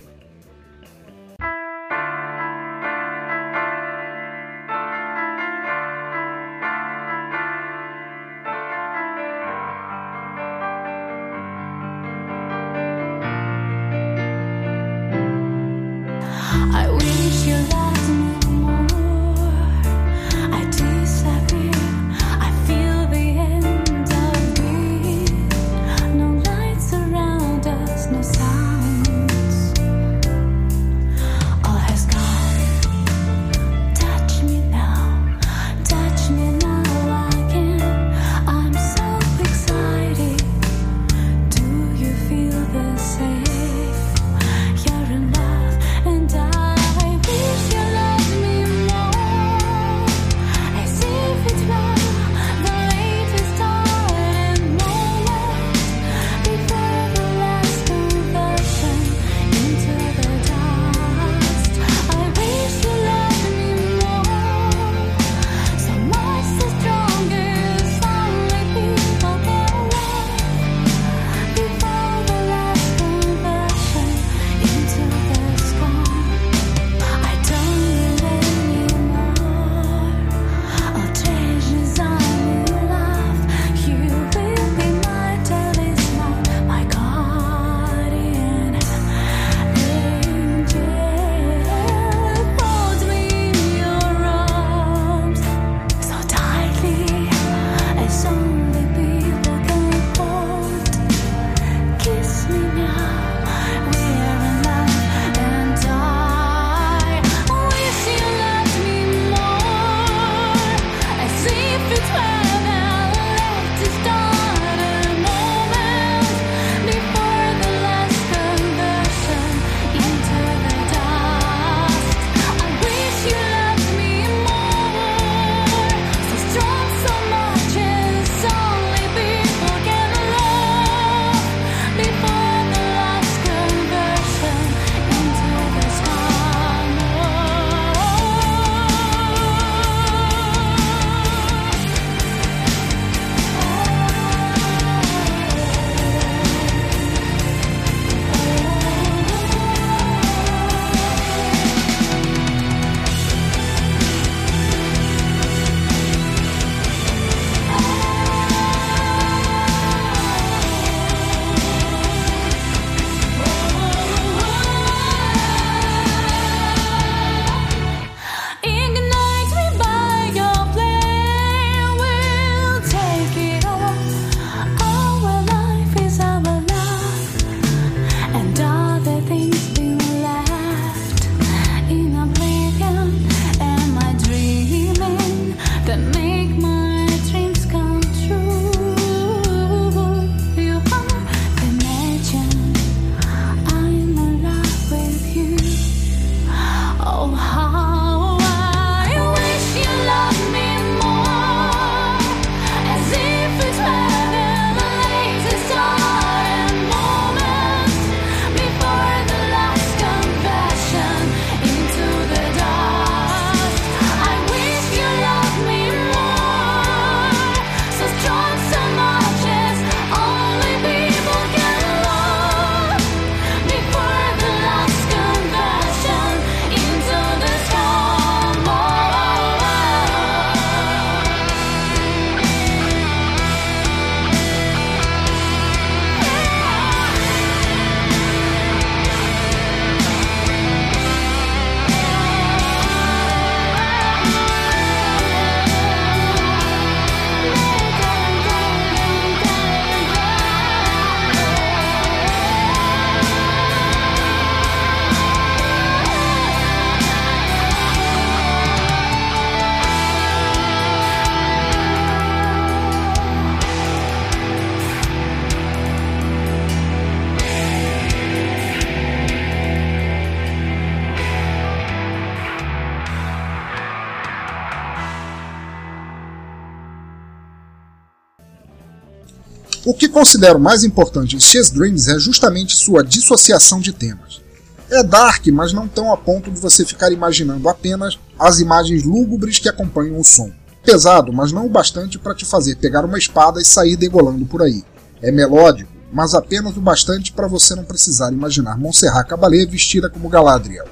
Que 279.96 280.10
considero 280.10 280.60
mais 280.60 280.84
importante 280.84 281.36
em 281.36 281.40
Chess 281.40 281.70
Dreams 281.70 282.08
é 282.08 282.20
justamente 282.20 282.76
sua 282.76 283.04
dissociação 283.04 283.80
de 283.80 283.94
temas. 283.94 284.42
É 284.90 285.02
dark, 285.02 285.48
mas 285.48 285.74
não 285.74 285.88
tão 285.88 286.14
a 286.14 286.18
ponto 286.18 286.52
de 286.52 286.60
você 286.60 286.86
ficar 286.86 287.12
imaginando 287.12 287.68
apenas 287.68 288.20
as 288.38 288.60
imagens 288.60 289.04
lúgubres 289.04 289.58
que 289.58 289.70
acompanham 289.70 290.20
o 290.20 290.24
som. 290.24 290.52
Pesado, 290.84 291.34
mas 291.34 291.52
não 291.52 291.66
o 291.66 291.70
bastante 291.70 292.20
para 292.20 292.36
te 292.36 292.46
fazer 292.46 292.76
pegar 292.76 293.04
uma 293.04 293.18
espada 293.18 293.60
e 293.60 293.66
sair 293.66 293.96
degolando 293.96 294.46
por 294.46 294.62
aí. 294.62 294.84
É 295.22 295.32
melódico, 295.32 295.92
mas 296.14 296.36
apenas 296.36 296.78
o 296.78 296.82
bastante 296.82 297.32
para 297.32 297.48
você 297.48 297.74
não 297.74 297.84
precisar 297.84 298.32
imaginar 298.32 298.78
Montserrat 298.78 299.28
Caballé 299.28 299.66
vestida 299.66 300.10
como 300.10 300.30
Galadriel. 300.30 300.86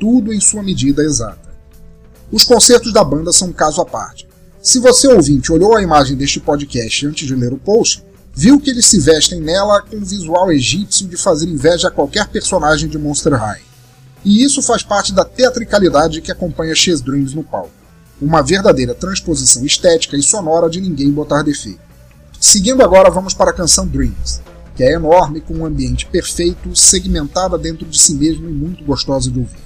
Tudo 0.00 0.32
em 0.32 0.40
sua 0.40 0.62
medida 0.62 1.02
exata. 1.02 1.54
Os 2.32 2.42
concertos 2.42 2.92
da 2.92 3.04
banda 3.04 3.32
são 3.32 3.48
um 3.48 3.52
caso 3.52 3.80
à 3.80 3.86
parte. 3.86 4.28
Se 4.60 4.80
você 4.80 5.06
ouvinte 5.06 5.52
olhou 5.52 5.76
a 5.76 5.82
imagem 5.82 6.16
deste 6.16 6.40
podcast 6.40 7.06
antes 7.06 7.28
de 7.28 7.36
ler 7.36 7.52
o 7.52 7.58
post, 7.58 8.04
viu 8.38 8.60
que 8.60 8.68
eles 8.68 8.84
se 8.84 9.00
vestem 9.00 9.40
nela 9.40 9.80
com 9.80 9.96
um 9.96 10.04
visual 10.04 10.52
egípcio 10.52 11.08
de 11.08 11.16
fazer 11.16 11.48
inveja 11.48 11.88
a 11.88 11.90
qualquer 11.90 12.28
personagem 12.28 12.86
de 12.86 12.98
Monster 12.98 13.32
High. 13.32 13.62
E 14.22 14.44
isso 14.44 14.62
faz 14.62 14.82
parte 14.82 15.14
da 15.14 15.24
teatricalidade 15.24 16.20
que 16.20 16.30
acompanha 16.30 16.74
Chess 16.74 17.00
Dreams 17.00 17.34
no 17.34 17.42
palco. 17.42 17.70
Uma 18.20 18.42
verdadeira 18.42 18.94
transposição 18.94 19.64
estética 19.64 20.18
e 20.18 20.22
sonora 20.22 20.68
de 20.68 20.82
ninguém 20.82 21.10
botar 21.10 21.42
defeito. 21.42 21.80
Seguindo 22.38 22.82
agora, 22.82 23.10
vamos 23.10 23.32
para 23.32 23.50
a 23.50 23.54
canção 23.54 23.86
Dreams, 23.86 24.42
que 24.76 24.84
é 24.84 24.92
enorme, 24.92 25.40
com 25.40 25.54
um 25.54 25.64
ambiente 25.64 26.04
perfeito, 26.04 26.76
segmentada 26.76 27.56
dentro 27.56 27.86
de 27.86 27.98
si 27.98 28.14
mesmo 28.14 28.46
e 28.48 28.52
muito 28.52 28.84
gostosa 28.84 29.30
de 29.30 29.38
ouvir. 29.38 29.65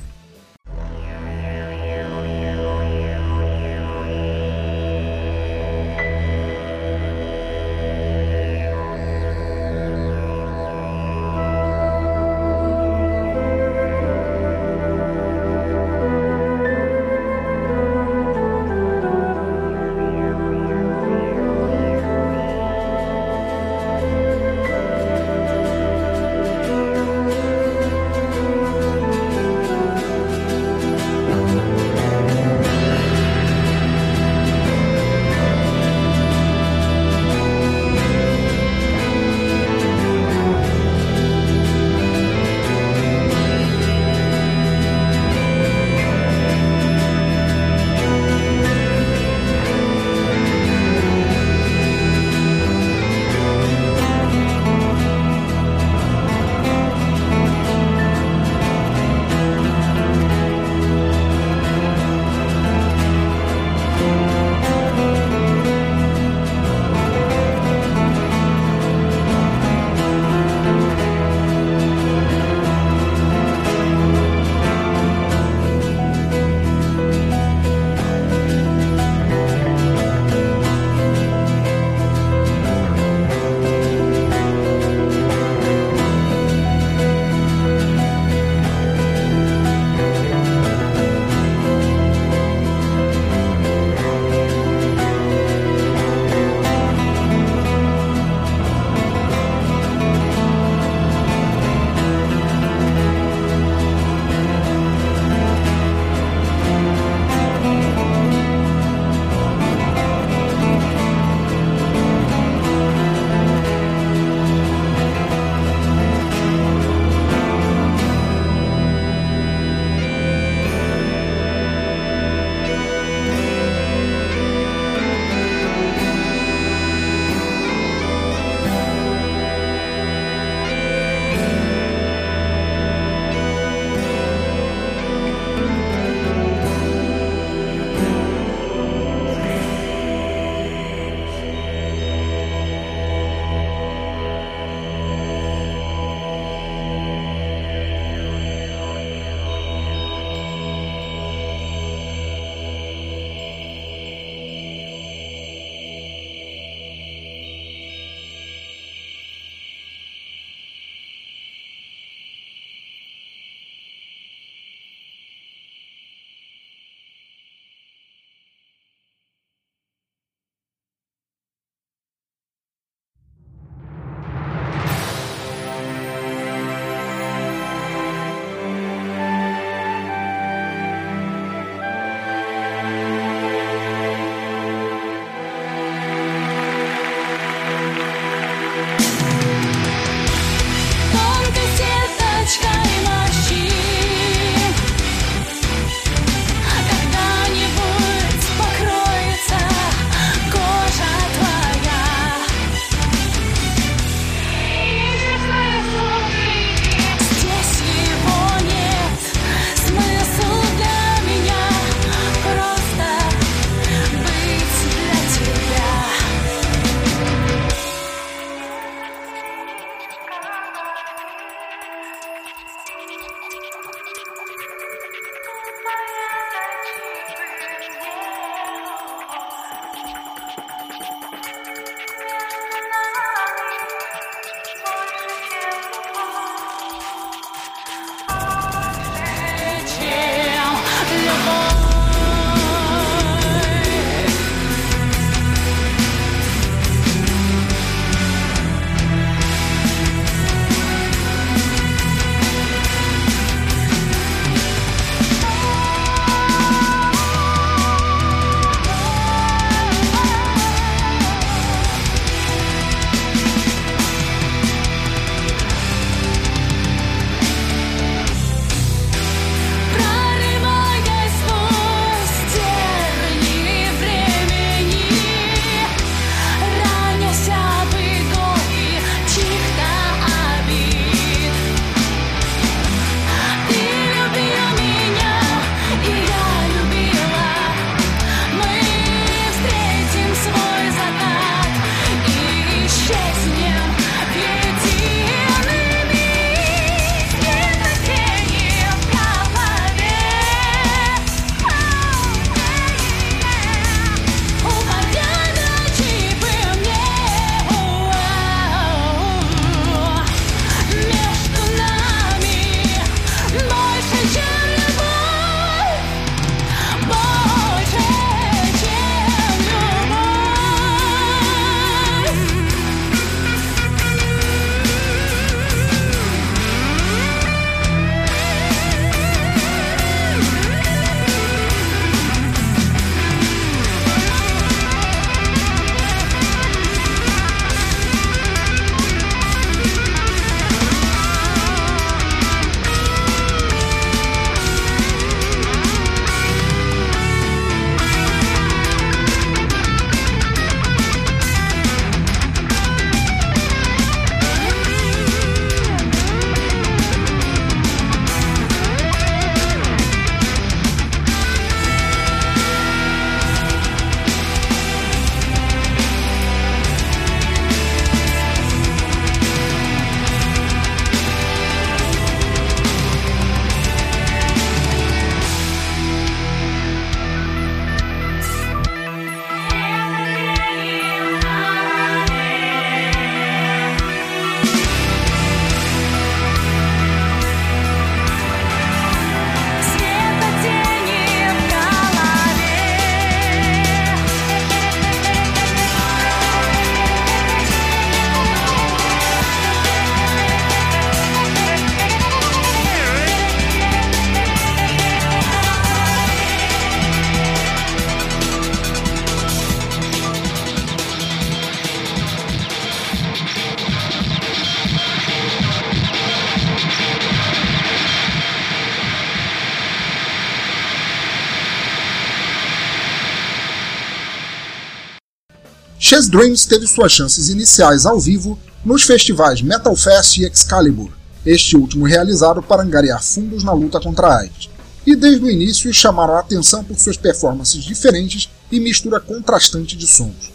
Chess 426.10 426.28
Dreams 426.28 426.66
teve 426.66 426.88
suas 426.88 427.12
chances 427.12 427.50
iniciais 427.50 428.04
ao 428.04 428.18
vivo 428.18 428.58
nos 428.84 429.04
festivais 429.04 429.62
Metal 429.62 429.94
Fest 429.94 430.38
e 430.38 430.44
Excalibur, 430.44 431.08
este 431.46 431.76
último 431.76 432.04
realizado 432.04 432.60
para 432.60 432.82
angariar 432.82 433.22
fundos 433.22 433.62
na 433.62 433.72
luta 433.72 434.00
contra 434.00 434.26
a 434.26 434.38
AIDS. 434.40 434.68
E 435.06 435.14
desde 435.14 435.44
o 435.44 435.48
início 435.48 435.94
chamaram 435.94 436.34
a 436.34 436.40
atenção 436.40 436.82
por 436.82 436.98
suas 436.98 437.16
performances 437.16 437.84
diferentes 437.84 438.50
e 438.72 438.80
mistura 438.80 439.20
contrastante 439.20 439.96
de 439.96 440.08
sons. 440.08 440.50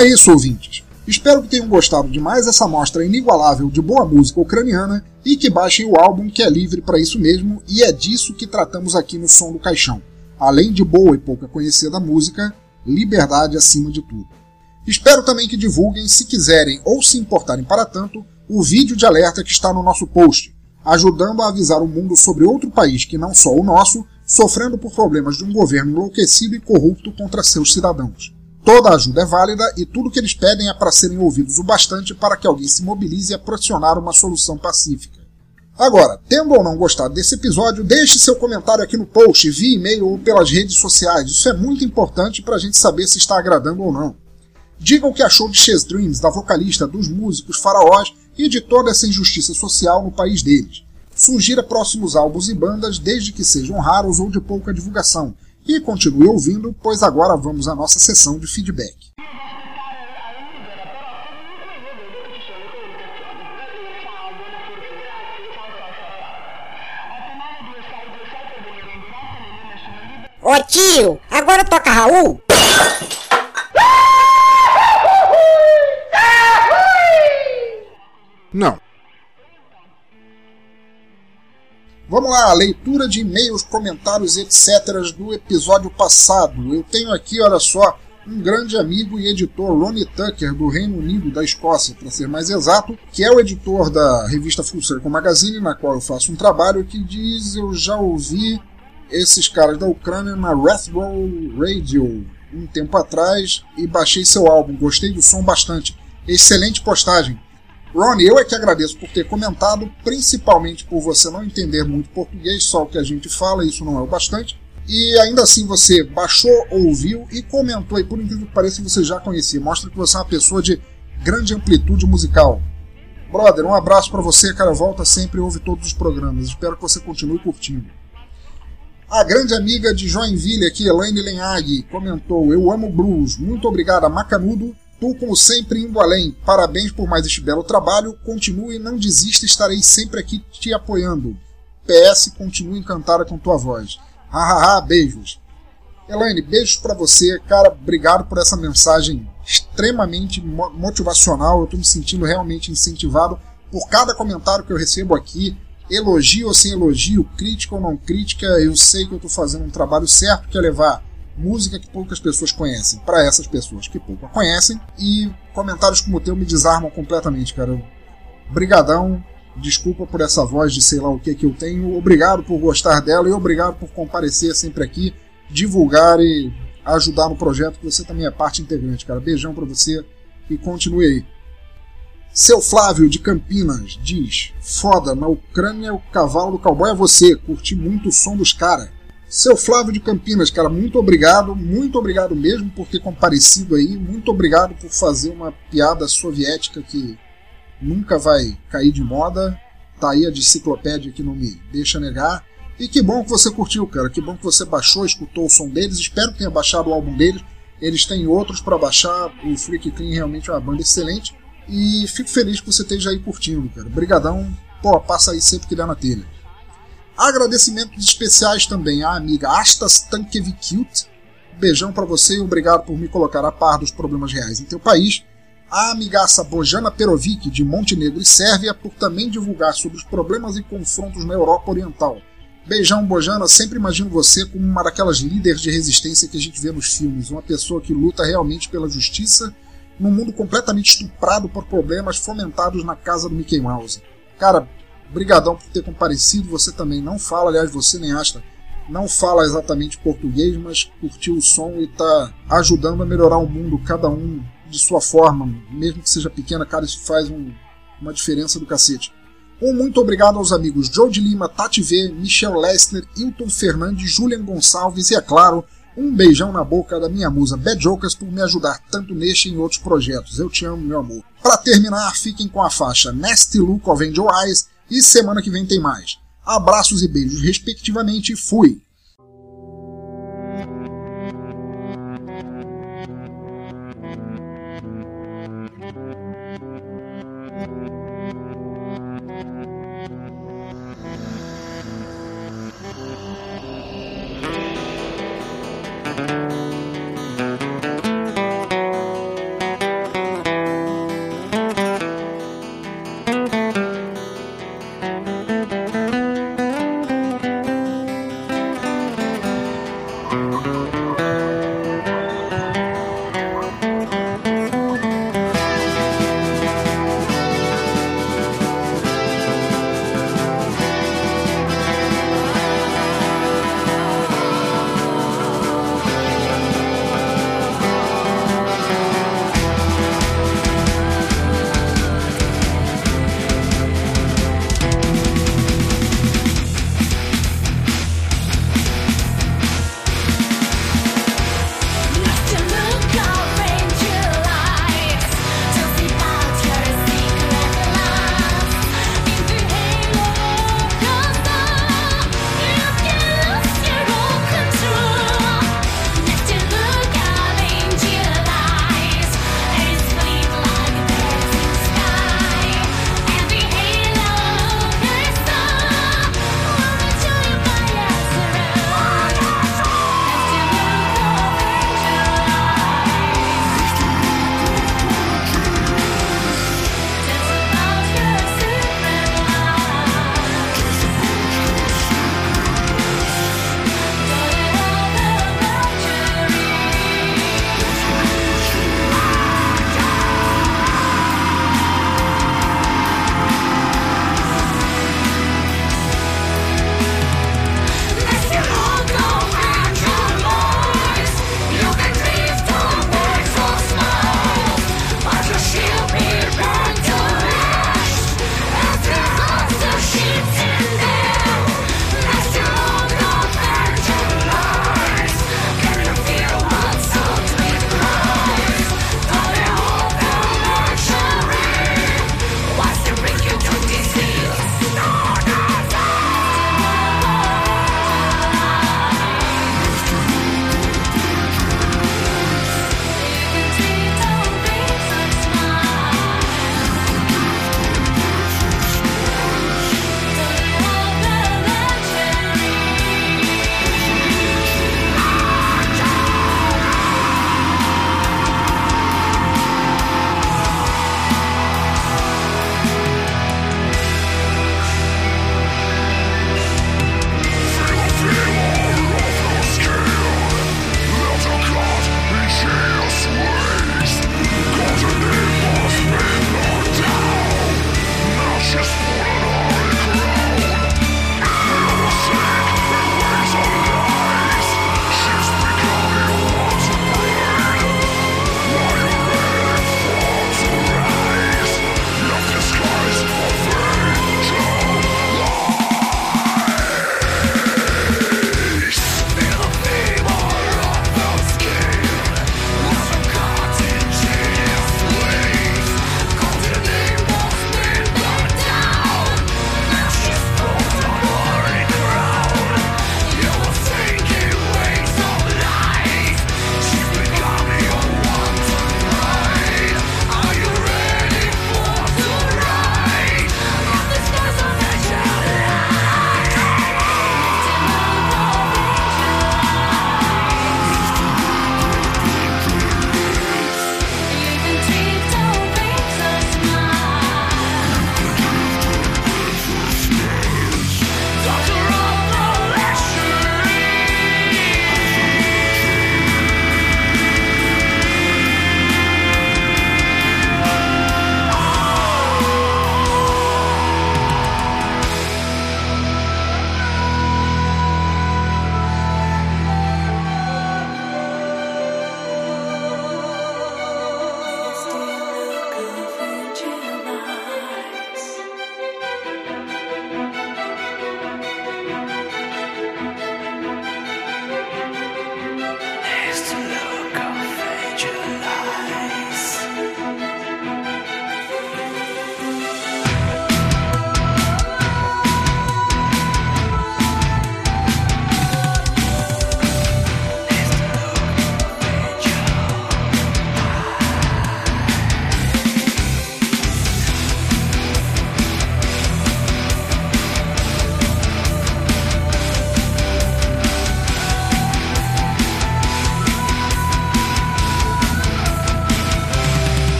É 0.00 0.08
isso, 0.08 0.30
ouvintes. 0.30 0.82
Espero 1.06 1.42
que 1.42 1.48
tenham 1.48 1.68
gostado 1.68 2.08
de 2.08 2.18
mais 2.18 2.46
essa 2.46 2.66
mostra 2.66 3.04
inigualável 3.04 3.68
de 3.68 3.82
boa 3.82 4.04
música 4.06 4.40
ucraniana 4.40 5.04
e 5.24 5.36
que 5.36 5.50
baixem 5.50 5.84
o 5.84 6.00
álbum 6.00 6.30
que 6.30 6.42
é 6.42 6.48
livre 6.48 6.80
para 6.80 6.98
isso 6.98 7.18
mesmo 7.18 7.62
e 7.68 7.82
é 7.82 7.92
disso 7.92 8.34
que 8.34 8.46
tratamos 8.46 8.96
aqui 8.96 9.18
no 9.18 9.28
Som 9.28 9.52
do 9.52 9.58
Caixão. 9.58 10.00
Além 10.38 10.72
de 10.72 10.82
boa 10.82 11.14
e 11.14 11.18
pouca 11.18 11.46
conhecida 11.46 12.00
música, 12.00 12.54
liberdade 12.86 13.56
acima 13.56 13.90
de 13.90 14.00
tudo. 14.00 14.28
Espero 14.86 15.22
também 15.22 15.46
que 15.46 15.56
divulguem, 15.56 16.08
se 16.08 16.24
quiserem 16.24 16.80
ou 16.84 17.02
se 17.02 17.18
importarem 17.18 17.64
para 17.64 17.84
tanto, 17.84 18.24
o 18.48 18.62
vídeo 18.62 18.96
de 18.96 19.04
alerta 19.04 19.44
que 19.44 19.50
está 19.50 19.72
no 19.72 19.82
nosso 19.82 20.06
post, 20.06 20.54
ajudando 20.82 21.42
a 21.42 21.48
avisar 21.48 21.82
o 21.82 21.86
mundo 21.86 22.16
sobre 22.16 22.44
outro 22.44 22.70
país 22.70 23.04
que 23.04 23.18
não 23.18 23.34
só 23.34 23.54
o 23.54 23.62
nosso, 23.62 24.06
sofrendo 24.26 24.78
por 24.78 24.92
problemas 24.92 25.36
de 25.36 25.44
um 25.44 25.52
governo 25.52 25.90
enlouquecido 25.90 26.54
e 26.54 26.60
corrupto 26.60 27.12
contra 27.12 27.42
seus 27.42 27.72
cidadãos. 27.72 28.32
Toda 28.64 28.90
ajuda 28.90 29.22
é 29.22 29.26
válida 29.26 29.74
e 29.76 29.86
tudo 29.86 30.10
que 30.10 30.18
eles 30.18 30.34
pedem 30.34 30.68
é 30.68 30.74
para 30.74 30.92
serem 30.92 31.18
ouvidos 31.18 31.58
o 31.58 31.62
bastante 31.62 32.14
para 32.14 32.36
que 32.36 32.46
alguém 32.46 32.68
se 32.68 32.82
mobilize 32.82 33.32
a 33.32 33.38
pressionar 33.38 33.98
uma 33.98 34.12
solução 34.12 34.58
pacífica. 34.58 35.20
Agora, 35.78 36.20
tendo 36.28 36.52
ou 36.52 36.62
não 36.62 36.76
gostado 36.76 37.14
desse 37.14 37.36
episódio, 37.36 37.82
deixe 37.82 38.18
seu 38.18 38.36
comentário 38.36 38.84
aqui 38.84 38.98
no 38.98 39.06
post, 39.06 39.50
via 39.50 39.76
e-mail 39.76 40.08
ou 40.08 40.18
pelas 40.18 40.50
redes 40.50 40.76
sociais. 40.76 41.30
Isso 41.30 41.48
é 41.48 41.54
muito 41.54 41.82
importante 41.82 42.42
para 42.42 42.56
a 42.56 42.58
gente 42.58 42.76
saber 42.76 43.06
se 43.08 43.16
está 43.16 43.38
agradando 43.38 43.82
ou 43.82 43.90
não. 43.90 44.14
Diga 44.78 45.06
o 45.06 45.12
que 45.14 45.22
achou 45.22 45.48
de 45.48 45.58
Chess 45.58 45.84
Dreams, 45.84 46.20
da 46.20 46.28
vocalista, 46.28 46.86
dos 46.86 47.08
músicos, 47.08 47.58
faraós 47.58 48.12
e 48.36 48.46
de 48.46 48.60
toda 48.60 48.90
essa 48.90 49.06
injustiça 49.06 49.54
social 49.54 50.02
no 50.02 50.12
país 50.12 50.42
deles. 50.42 50.84
Sugira 51.14 51.62
próximos 51.62 52.14
álbuns 52.14 52.50
e 52.50 52.54
bandas, 52.54 52.98
desde 52.98 53.32
que 53.32 53.44
sejam 53.44 53.78
raros 53.78 54.20
ou 54.20 54.30
de 54.30 54.40
pouca 54.40 54.74
divulgação. 54.74 55.34
E 55.66 55.80
continue 55.80 56.28
ouvindo, 56.28 56.74
pois 56.82 57.02
agora 57.02 57.36
vamos 57.36 57.68
à 57.68 57.74
nossa 57.74 57.98
sessão 57.98 58.38
de 58.38 58.46
feedback. 58.46 58.96
Ô 70.42 70.62
tio, 70.64 71.20
agora 71.30 71.64
toca 71.64 71.90
Raul? 71.90 72.40
Não. 78.52 78.80
Vamos 82.10 82.28
lá, 82.28 82.52
leitura 82.54 83.08
de 83.08 83.20
e-mails, 83.20 83.62
comentários, 83.62 84.36
etc. 84.36 85.14
do 85.16 85.32
episódio 85.32 85.88
passado. 85.88 86.74
Eu 86.74 86.82
tenho 86.82 87.12
aqui, 87.12 87.40
olha 87.40 87.60
só, 87.60 87.96
um 88.26 88.40
grande 88.40 88.76
amigo 88.76 89.16
e 89.16 89.28
editor, 89.28 89.78
Ronnie 89.78 90.04
Tucker, 90.04 90.52
do 90.52 90.66
Reino 90.66 90.98
Unido, 90.98 91.30
da 91.30 91.44
Escócia, 91.44 91.94
para 91.94 92.10
ser 92.10 92.26
mais 92.26 92.50
exato, 92.50 92.98
que 93.12 93.22
é 93.22 93.30
o 93.30 93.38
editor 93.38 93.90
da 93.90 94.26
revista 94.26 94.64
Full 94.64 94.82
Circle 94.82 95.08
Magazine, 95.08 95.60
na 95.60 95.72
qual 95.72 95.94
eu 95.94 96.00
faço 96.00 96.32
um 96.32 96.34
trabalho, 96.36 96.84
que 96.84 96.98
diz: 96.98 97.54
Eu 97.54 97.72
já 97.74 97.94
ouvi 97.94 98.60
esses 99.08 99.46
caras 99.46 99.78
da 99.78 99.86
Ucrânia 99.86 100.34
na 100.34 100.52
Retro 100.52 101.00
Radio 101.60 102.26
um 102.52 102.66
tempo 102.66 102.96
atrás 102.96 103.62
e 103.78 103.86
baixei 103.86 104.24
seu 104.24 104.48
álbum. 104.48 104.74
Gostei 104.74 105.12
do 105.12 105.22
som 105.22 105.44
bastante. 105.44 105.96
Excelente 106.26 106.80
postagem. 106.80 107.38
Ronnie, 107.94 108.26
eu 108.26 108.38
é 108.38 108.44
que 108.44 108.54
agradeço 108.54 108.96
por 108.98 109.08
ter 109.08 109.24
comentado, 109.24 109.90
principalmente 110.04 110.84
por 110.84 111.00
você 111.00 111.28
não 111.30 111.42
entender 111.42 111.84
muito 111.84 112.08
português, 112.10 112.64
só 112.64 112.82
o 112.82 112.86
que 112.86 112.98
a 112.98 113.02
gente 113.02 113.28
fala, 113.28 113.64
isso 113.64 113.84
não 113.84 113.98
é 113.98 114.02
o 114.02 114.06
bastante. 114.06 114.60
E 114.88 115.18
ainda 115.20 115.42
assim 115.42 115.66
você 115.66 116.02
baixou, 116.02 116.66
ouviu 116.70 117.26
e 117.30 117.42
comentou, 117.42 117.98
e 117.98 118.04
por 118.04 118.20
incrível 118.20 118.46
que 118.46 118.52
pareça 118.52 118.82
você 118.82 119.04
já 119.04 119.18
conhecia. 119.20 119.60
Mostra 119.60 119.90
que 119.90 119.96
você 119.96 120.16
é 120.16 120.20
uma 120.20 120.26
pessoa 120.26 120.62
de 120.62 120.80
grande 121.22 121.54
amplitude 121.54 122.06
musical. 122.06 122.62
Brother, 123.30 123.64
um 123.64 123.74
abraço 123.74 124.10
para 124.10 124.20
você, 124.20 124.52
cara. 124.52 124.72
Volta 124.72 125.04
sempre 125.04 125.38
ouve 125.38 125.60
todos 125.60 125.86
os 125.86 125.92
programas. 125.92 126.46
Espero 126.46 126.74
que 126.74 126.82
você 126.82 126.98
continue 126.98 127.38
curtindo. 127.38 127.86
A 129.08 129.22
grande 129.22 129.54
amiga 129.54 129.94
de 129.94 130.08
Joinville 130.08 130.66
aqui, 130.66 130.86
Elaine 130.86 131.20
Lenhag, 131.20 131.82
comentou: 131.84 132.52
Eu 132.52 132.70
amo 132.70 132.90
blues. 132.90 133.36
Muito 133.36 133.68
obrigada, 133.68 134.08
Macanudo. 134.08 134.74
Tu, 135.00 135.14
como 135.14 135.34
sempre, 135.34 135.80
indo 135.80 135.98
além. 135.98 136.36
Parabéns 136.44 136.92
por 136.92 137.08
mais 137.08 137.24
este 137.24 137.40
belo 137.40 137.64
trabalho. 137.64 138.18
Continue, 138.24 138.78
não 138.78 138.96
desista, 138.96 139.46
estarei 139.46 139.82
sempre 139.82 140.20
aqui 140.20 140.44
te 140.52 140.72
apoiando. 140.74 141.36
PS, 141.86 142.32
continue 142.36 142.78
encantada 142.78 143.24
com 143.24 143.38
tua 143.38 143.56
voz. 143.56 143.98
Hahaha, 144.28 144.80
beijos. 144.82 145.40
Elaine, 146.08 146.42
beijos 146.42 146.76
para 146.76 146.94
você. 146.94 147.40
Cara, 147.48 147.70
obrigado 147.70 148.26
por 148.26 148.38
essa 148.38 148.56
mensagem 148.56 149.28
extremamente 149.44 150.40
motivacional. 150.40 151.62
Eu 151.62 151.66
tô 151.66 151.76
me 151.76 151.84
sentindo 151.84 152.26
realmente 152.26 152.70
incentivado 152.70 153.38
por 153.72 153.88
cada 153.88 154.14
comentário 154.14 154.64
que 154.64 154.72
eu 154.72 154.76
recebo 154.76 155.14
aqui 155.14 155.56
elogio 155.90 156.46
ou 156.46 156.54
sem 156.54 156.72
elogio, 156.72 157.24
crítica 157.36 157.74
ou 157.74 157.80
não 157.80 157.96
crítica, 157.96 158.46
eu 158.46 158.76
sei 158.76 159.06
que 159.06 159.12
eu 159.12 159.16
estou 159.16 159.30
fazendo 159.30 159.64
um 159.64 159.70
trabalho 159.70 160.06
certo 160.06 160.48
que 160.48 160.56
é 160.56 160.60
levar 160.60 161.02
música 161.40 161.78
que 161.78 161.88
poucas 161.88 162.20
pessoas 162.20 162.52
conhecem 162.52 163.00
para 163.00 163.24
essas 163.24 163.46
pessoas 163.46 163.88
que 163.88 163.98
pouco 163.98 164.26
a 164.26 164.28
conhecem 164.28 164.80
e 164.98 165.30
comentários 165.54 166.00
como 166.00 166.18
o 166.18 166.20
teu 166.20 166.36
me 166.36 166.44
desarmam 166.44 166.90
completamente, 166.90 167.54
cara. 167.54 167.80
Brigadão, 168.50 169.24
desculpa 169.56 170.06
por 170.06 170.20
essa 170.20 170.44
voz 170.44 170.74
de 170.74 170.82
sei 170.82 171.00
lá 171.00 171.08
o 171.08 171.18
que 171.18 171.34
que 171.34 171.46
eu 171.46 171.54
tenho, 171.54 171.96
obrigado 171.96 172.42
por 172.42 172.58
gostar 172.58 173.00
dela 173.00 173.28
e 173.28 173.32
obrigado 173.32 173.76
por 173.76 173.88
comparecer 173.90 174.54
sempre 174.54 174.84
aqui, 174.84 175.14
divulgar 175.48 176.20
e 176.20 176.52
ajudar 176.84 177.28
no 177.28 177.36
projeto 177.36 177.78
que 177.78 177.84
você 177.84 178.04
também 178.04 178.26
é 178.26 178.30
parte 178.30 178.62
integrante, 178.62 179.06
cara. 179.06 179.20
Beijão 179.20 179.54
para 179.54 179.64
você 179.64 180.04
e 180.48 180.58
continue 180.58 181.06
aí. 181.06 181.24
Seu 182.32 182.60
Flávio 182.60 183.08
de 183.08 183.18
Campinas 183.18 183.98
diz: 184.02 184.52
Foda, 184.60 185.14
na 185.14 185.26
Ucrânia 185.26 185.92
o 185.92 186.00
cavalo 186.12 186.52
do 186.52 186.58
cowboy 186.58 186.90
é 186.90 186.94
você, 186.94 187.34
curti 187.34 187.74
muito 187.74 188.08
o 188.08 188.12
som 188.12 188.36
dos 188.36 188.52
caras. 188.52 188.88
Seu 189.30 189.56
Flávio 189.56 189.92
de 189.92 190.00
Campinas, 190.00 190.50
cara, 190.50 190.68
muito 190.68 190.98
obrigado, 190.98 191.54
muito 191.54 191.96
obrigado 191.96 192.34
mesmo 192.34 192.68
por 192.68 192.88
ter 192.88 192.98
comparecido 192.98 193.76
aí, 193.76 193.96
muito 193.96 194.28
obrigado 194.28 194.74
por 194.74 194.90
fazer 194.90 195.30
uma 195.30 195.52
piada 195.70 196.08
soviética 196.08 196.82
que 196.82 197.16
nunca 197.80 198.18
vai 198.18 198.58
cair 198.68 198.90
de 198.90 199.04
moda. 199.04 199.56
Tá 200.00 200.10
aí 200.10 200.26
a 200.26 200.30
enciclopédia 200.30 201.12
que 201.12 201.22
não 201.22 201.36
me 201.36 201.62
deixa 201.70 202.00
negar. 202.00 202.44
E 202.76 202.88
que 202.88 203.00
bom 203.00 203.22
que 203.22 203.30
você 203.30 203.52
curtiu, 203.52 203.86
cara, 203.86 204.10
que 204.10 204.20
bom 204.20 204.36
que 204.36 204.42
você 204.42 204.64
baixou, 204.64 205.06
escutou 205.06 205.46
o 205.46 205.50
som 205.50 205.68
deles, 205.68 205.98
espero 205.98 206.32
que 206.32 206.38
tenha 206.38 206.50
baixado 206.50 206.90
o 206.90 206.92
álbum 206.92 207.16
deles. 207.16 207.40
Eles 207.80 208.04
têm 208.04 208.26
outros 208.26 208.60
para 208.60 208.76
baixar, 208.76 209.32
o 209.44 209.56
Freak 209.56 209.92
Clean 209.92 210.12
realmente 210.12 210.50
é 210.50 210.52
uma 210.52 210.60
banda 210.60 210.82
excelente. 210.82 211.36
E 211.68 212.04
fico 212.08 212.28
feliz 212.28 212.58
que 212.58 212.66
você 212.66 212.82
esteja 212.82 213.10
aí 213.10 213.20
curtindo, 213.20 213.68
cara. 213.68 213.86
Obrigadão. 213.86 214.52
Pô, 214.82 214.98
passa 214.98 215.30
aí 215.30 215.40
sempre 215.40 215.68
que 215.68 215.76
dá 215.76 215.86
na 215.86 215.94
telha. 215.94 216.26
Agradecimentos 217.20 218.02
especiais 218.02 218.64
também 218.64 219.02
à 219.02 219.14
amiga 219.14 219.50
Astas 219.50 220.00
Tankevikiut. 220.00 221.06
Beijão 221.58 221.92
para 221.92 222.06
você 222.06 222.36
e 222.36 222.40
obrigado 222.40 222.86
por 222.86 222.96
me 222.96 223.08
colocar 223.08 223.44
a 223.44 223.52
par 223.52 223.78
dos 223.78 223.90
problemas 223.90 224.32
reais 224.32 224.58
em 224.58 224.64
teu 224.64 224.80
país. 224.80 225.22
A 225.70 225.90
amigaça 225.90 226.42
Bojana 226.42 226.90
Perovic, 226.90 227.50
de 227.50 227.62
Montenegro 227.62 228.22
e 228.22 228.24
Sérvia, 228.24 228.72
por 228.72 228.94
também 228.94 229.28
divulgar 229.28 229.74
sobre 229.74 229.98
os 229.98 230.02
problemas 230.02 230.56
e 230.56 230.62
confrontos 230.62 231.22
na 231.26 231.34
Europa 231.34 231.70
Oriental. 231.70 232.22
Beijão, 232.66 233.04
Bojana. 233.04 233.46
Sempre 233.46 233.76
imagino 233.76 234.08
você 234.08 234.46
como 234.46 234.64
uma 234.64 234.82
daquelas 234.82 235.18
líderes 235.18 235.60
de 235.60 235.70
resistência 235.70 236.26
que 236.26 236.38
a 236.38 236.40
gente 236.40 236.58
vê 236.58 236.72
nos 236.72 236.96
filmes. 236.96 237.28
Uma 237.28 237.42
pessoa 237.42 237.82
que 237.82 237.92
luta 237.92 238.24
realmente 238.24 238.70
pela 238.70 238.88
justiça 238.88 239.54
num 239.98 240.10
mundo 240.10 240.32
completamente 240.32 240.92
estuprado 240.92 241.50
por 241.50 241.66
problemas 241.66 242.16
fomentados 242.16 242.82
na 242.82 242.96
casa 242.96 243.28
do 243.28 243.34
Mickey 243.34 243.60
Mouse. 243.60 244.02
Cara, 244.38 244.66
brigadão 245.12 245.56
por 245.56 245.66
ter 245.66 245.82
comparecido, 245.82 246.50
você 246.50 246.72
também 246.72 247.02
não 247.02 247.18
fala, 247.18 247.50
aliás, 247.50 247.70
você 247.70 247.98
nem 247.98 248.12
Asta, 248.12 248.42
não 248.88 249.08
fala 249.08 249.44
exatamente 249.44 249.98
português, 249.98 250.56
mas 250.56 250.90
curtiu 251.00 251.36
o 251.36 251.42
som 251.42 251.72
e 251.76 251.84
está 251.84 252.32
ajudando 252.48 253.02
a 253.02 253.06
melhorar 253.06 253.38
o 253.38 253.48
mundo, 253.48 253.78
cada 253.78 254.08
um 254.08 254.42
de 254.68 254.78
sua 254.78 255.00
forma, 255.00 255.46
mesmo 255.70 256.02
que 256.02 256.10
seja 256.10 256.30
pequena, 256.30 256.64
cara, 256.64 256.84
isso 256.84 257.00
faz 257.00 257.28
um, 257.28 257.52
uma 258.00 258.12
diferença 258.12 258.58
do 258.58 258.66
cacete. 258.66 259.12
Um 259.60 259.74
muito 259.74 260.00
obrigado 260.00 260.38
aos 260.38 260.52
amigos 260.52 260.88
Joe 260.88 261.10
de 261.10 261.20
Lima, 261.20 261.48
Tati 261.48 261.82
V, 261.82 262.14
Michel 262.14 262.58
Lessner, 262.58 263.04
Hilton 263.16 263.50
Fernandes, 263.50 264.10
Julian 264.10 264.42
Gonçalves 264.42 265.10
e, 265.10 265.14
é 265.14 265.20
claro, 265.20 265.64
um 265.96 266.14
beijão 266.14 266.50
na 266.50 266.64
boca 266.64 266.98
da 266.98 267.08
minha 267.08 267.28
musa 267.28 267.56
Bad 267.56 267.82
Jokers 267.82 268.14
por 268.14 268.30
me 268.30 268.40
ajudar 268.40 268.80
tanto 268.90 269.14
neste 269.14 269.48
e 269.48 269.52
em 269.52 269.58
outros 269.58 269.80
projetos. 269.80 270.38
Eu 270.38 270.48
te 270.48 270.64
amo, 270.64 270.82
meu 270.82 271.00
amor. 271.00 271.22
Para 271.42 271.58
terminar, 271.58 272.16
fiquem 272.16 272.48
com 272.48 272.62
a 272.62 272.70
faixa 272.70 273.12
Nasty 273.12 273.58
Look 273.58 273.88
of 273.88 274.02
Angel 274.02 274.26
Eyes 274.44 274.68
e 274.90 275.02
semana 275.02 275.42
que 275.42 275.50
vem 275.50 275.66
tem 275.66 275.80
mais. 275.80 276.18
Abraços 276.44 277.02
e 277.02 277.08
beijos 277.08 277.40
respectivamente. 277.40 278.34
Fui! 278.34 278.82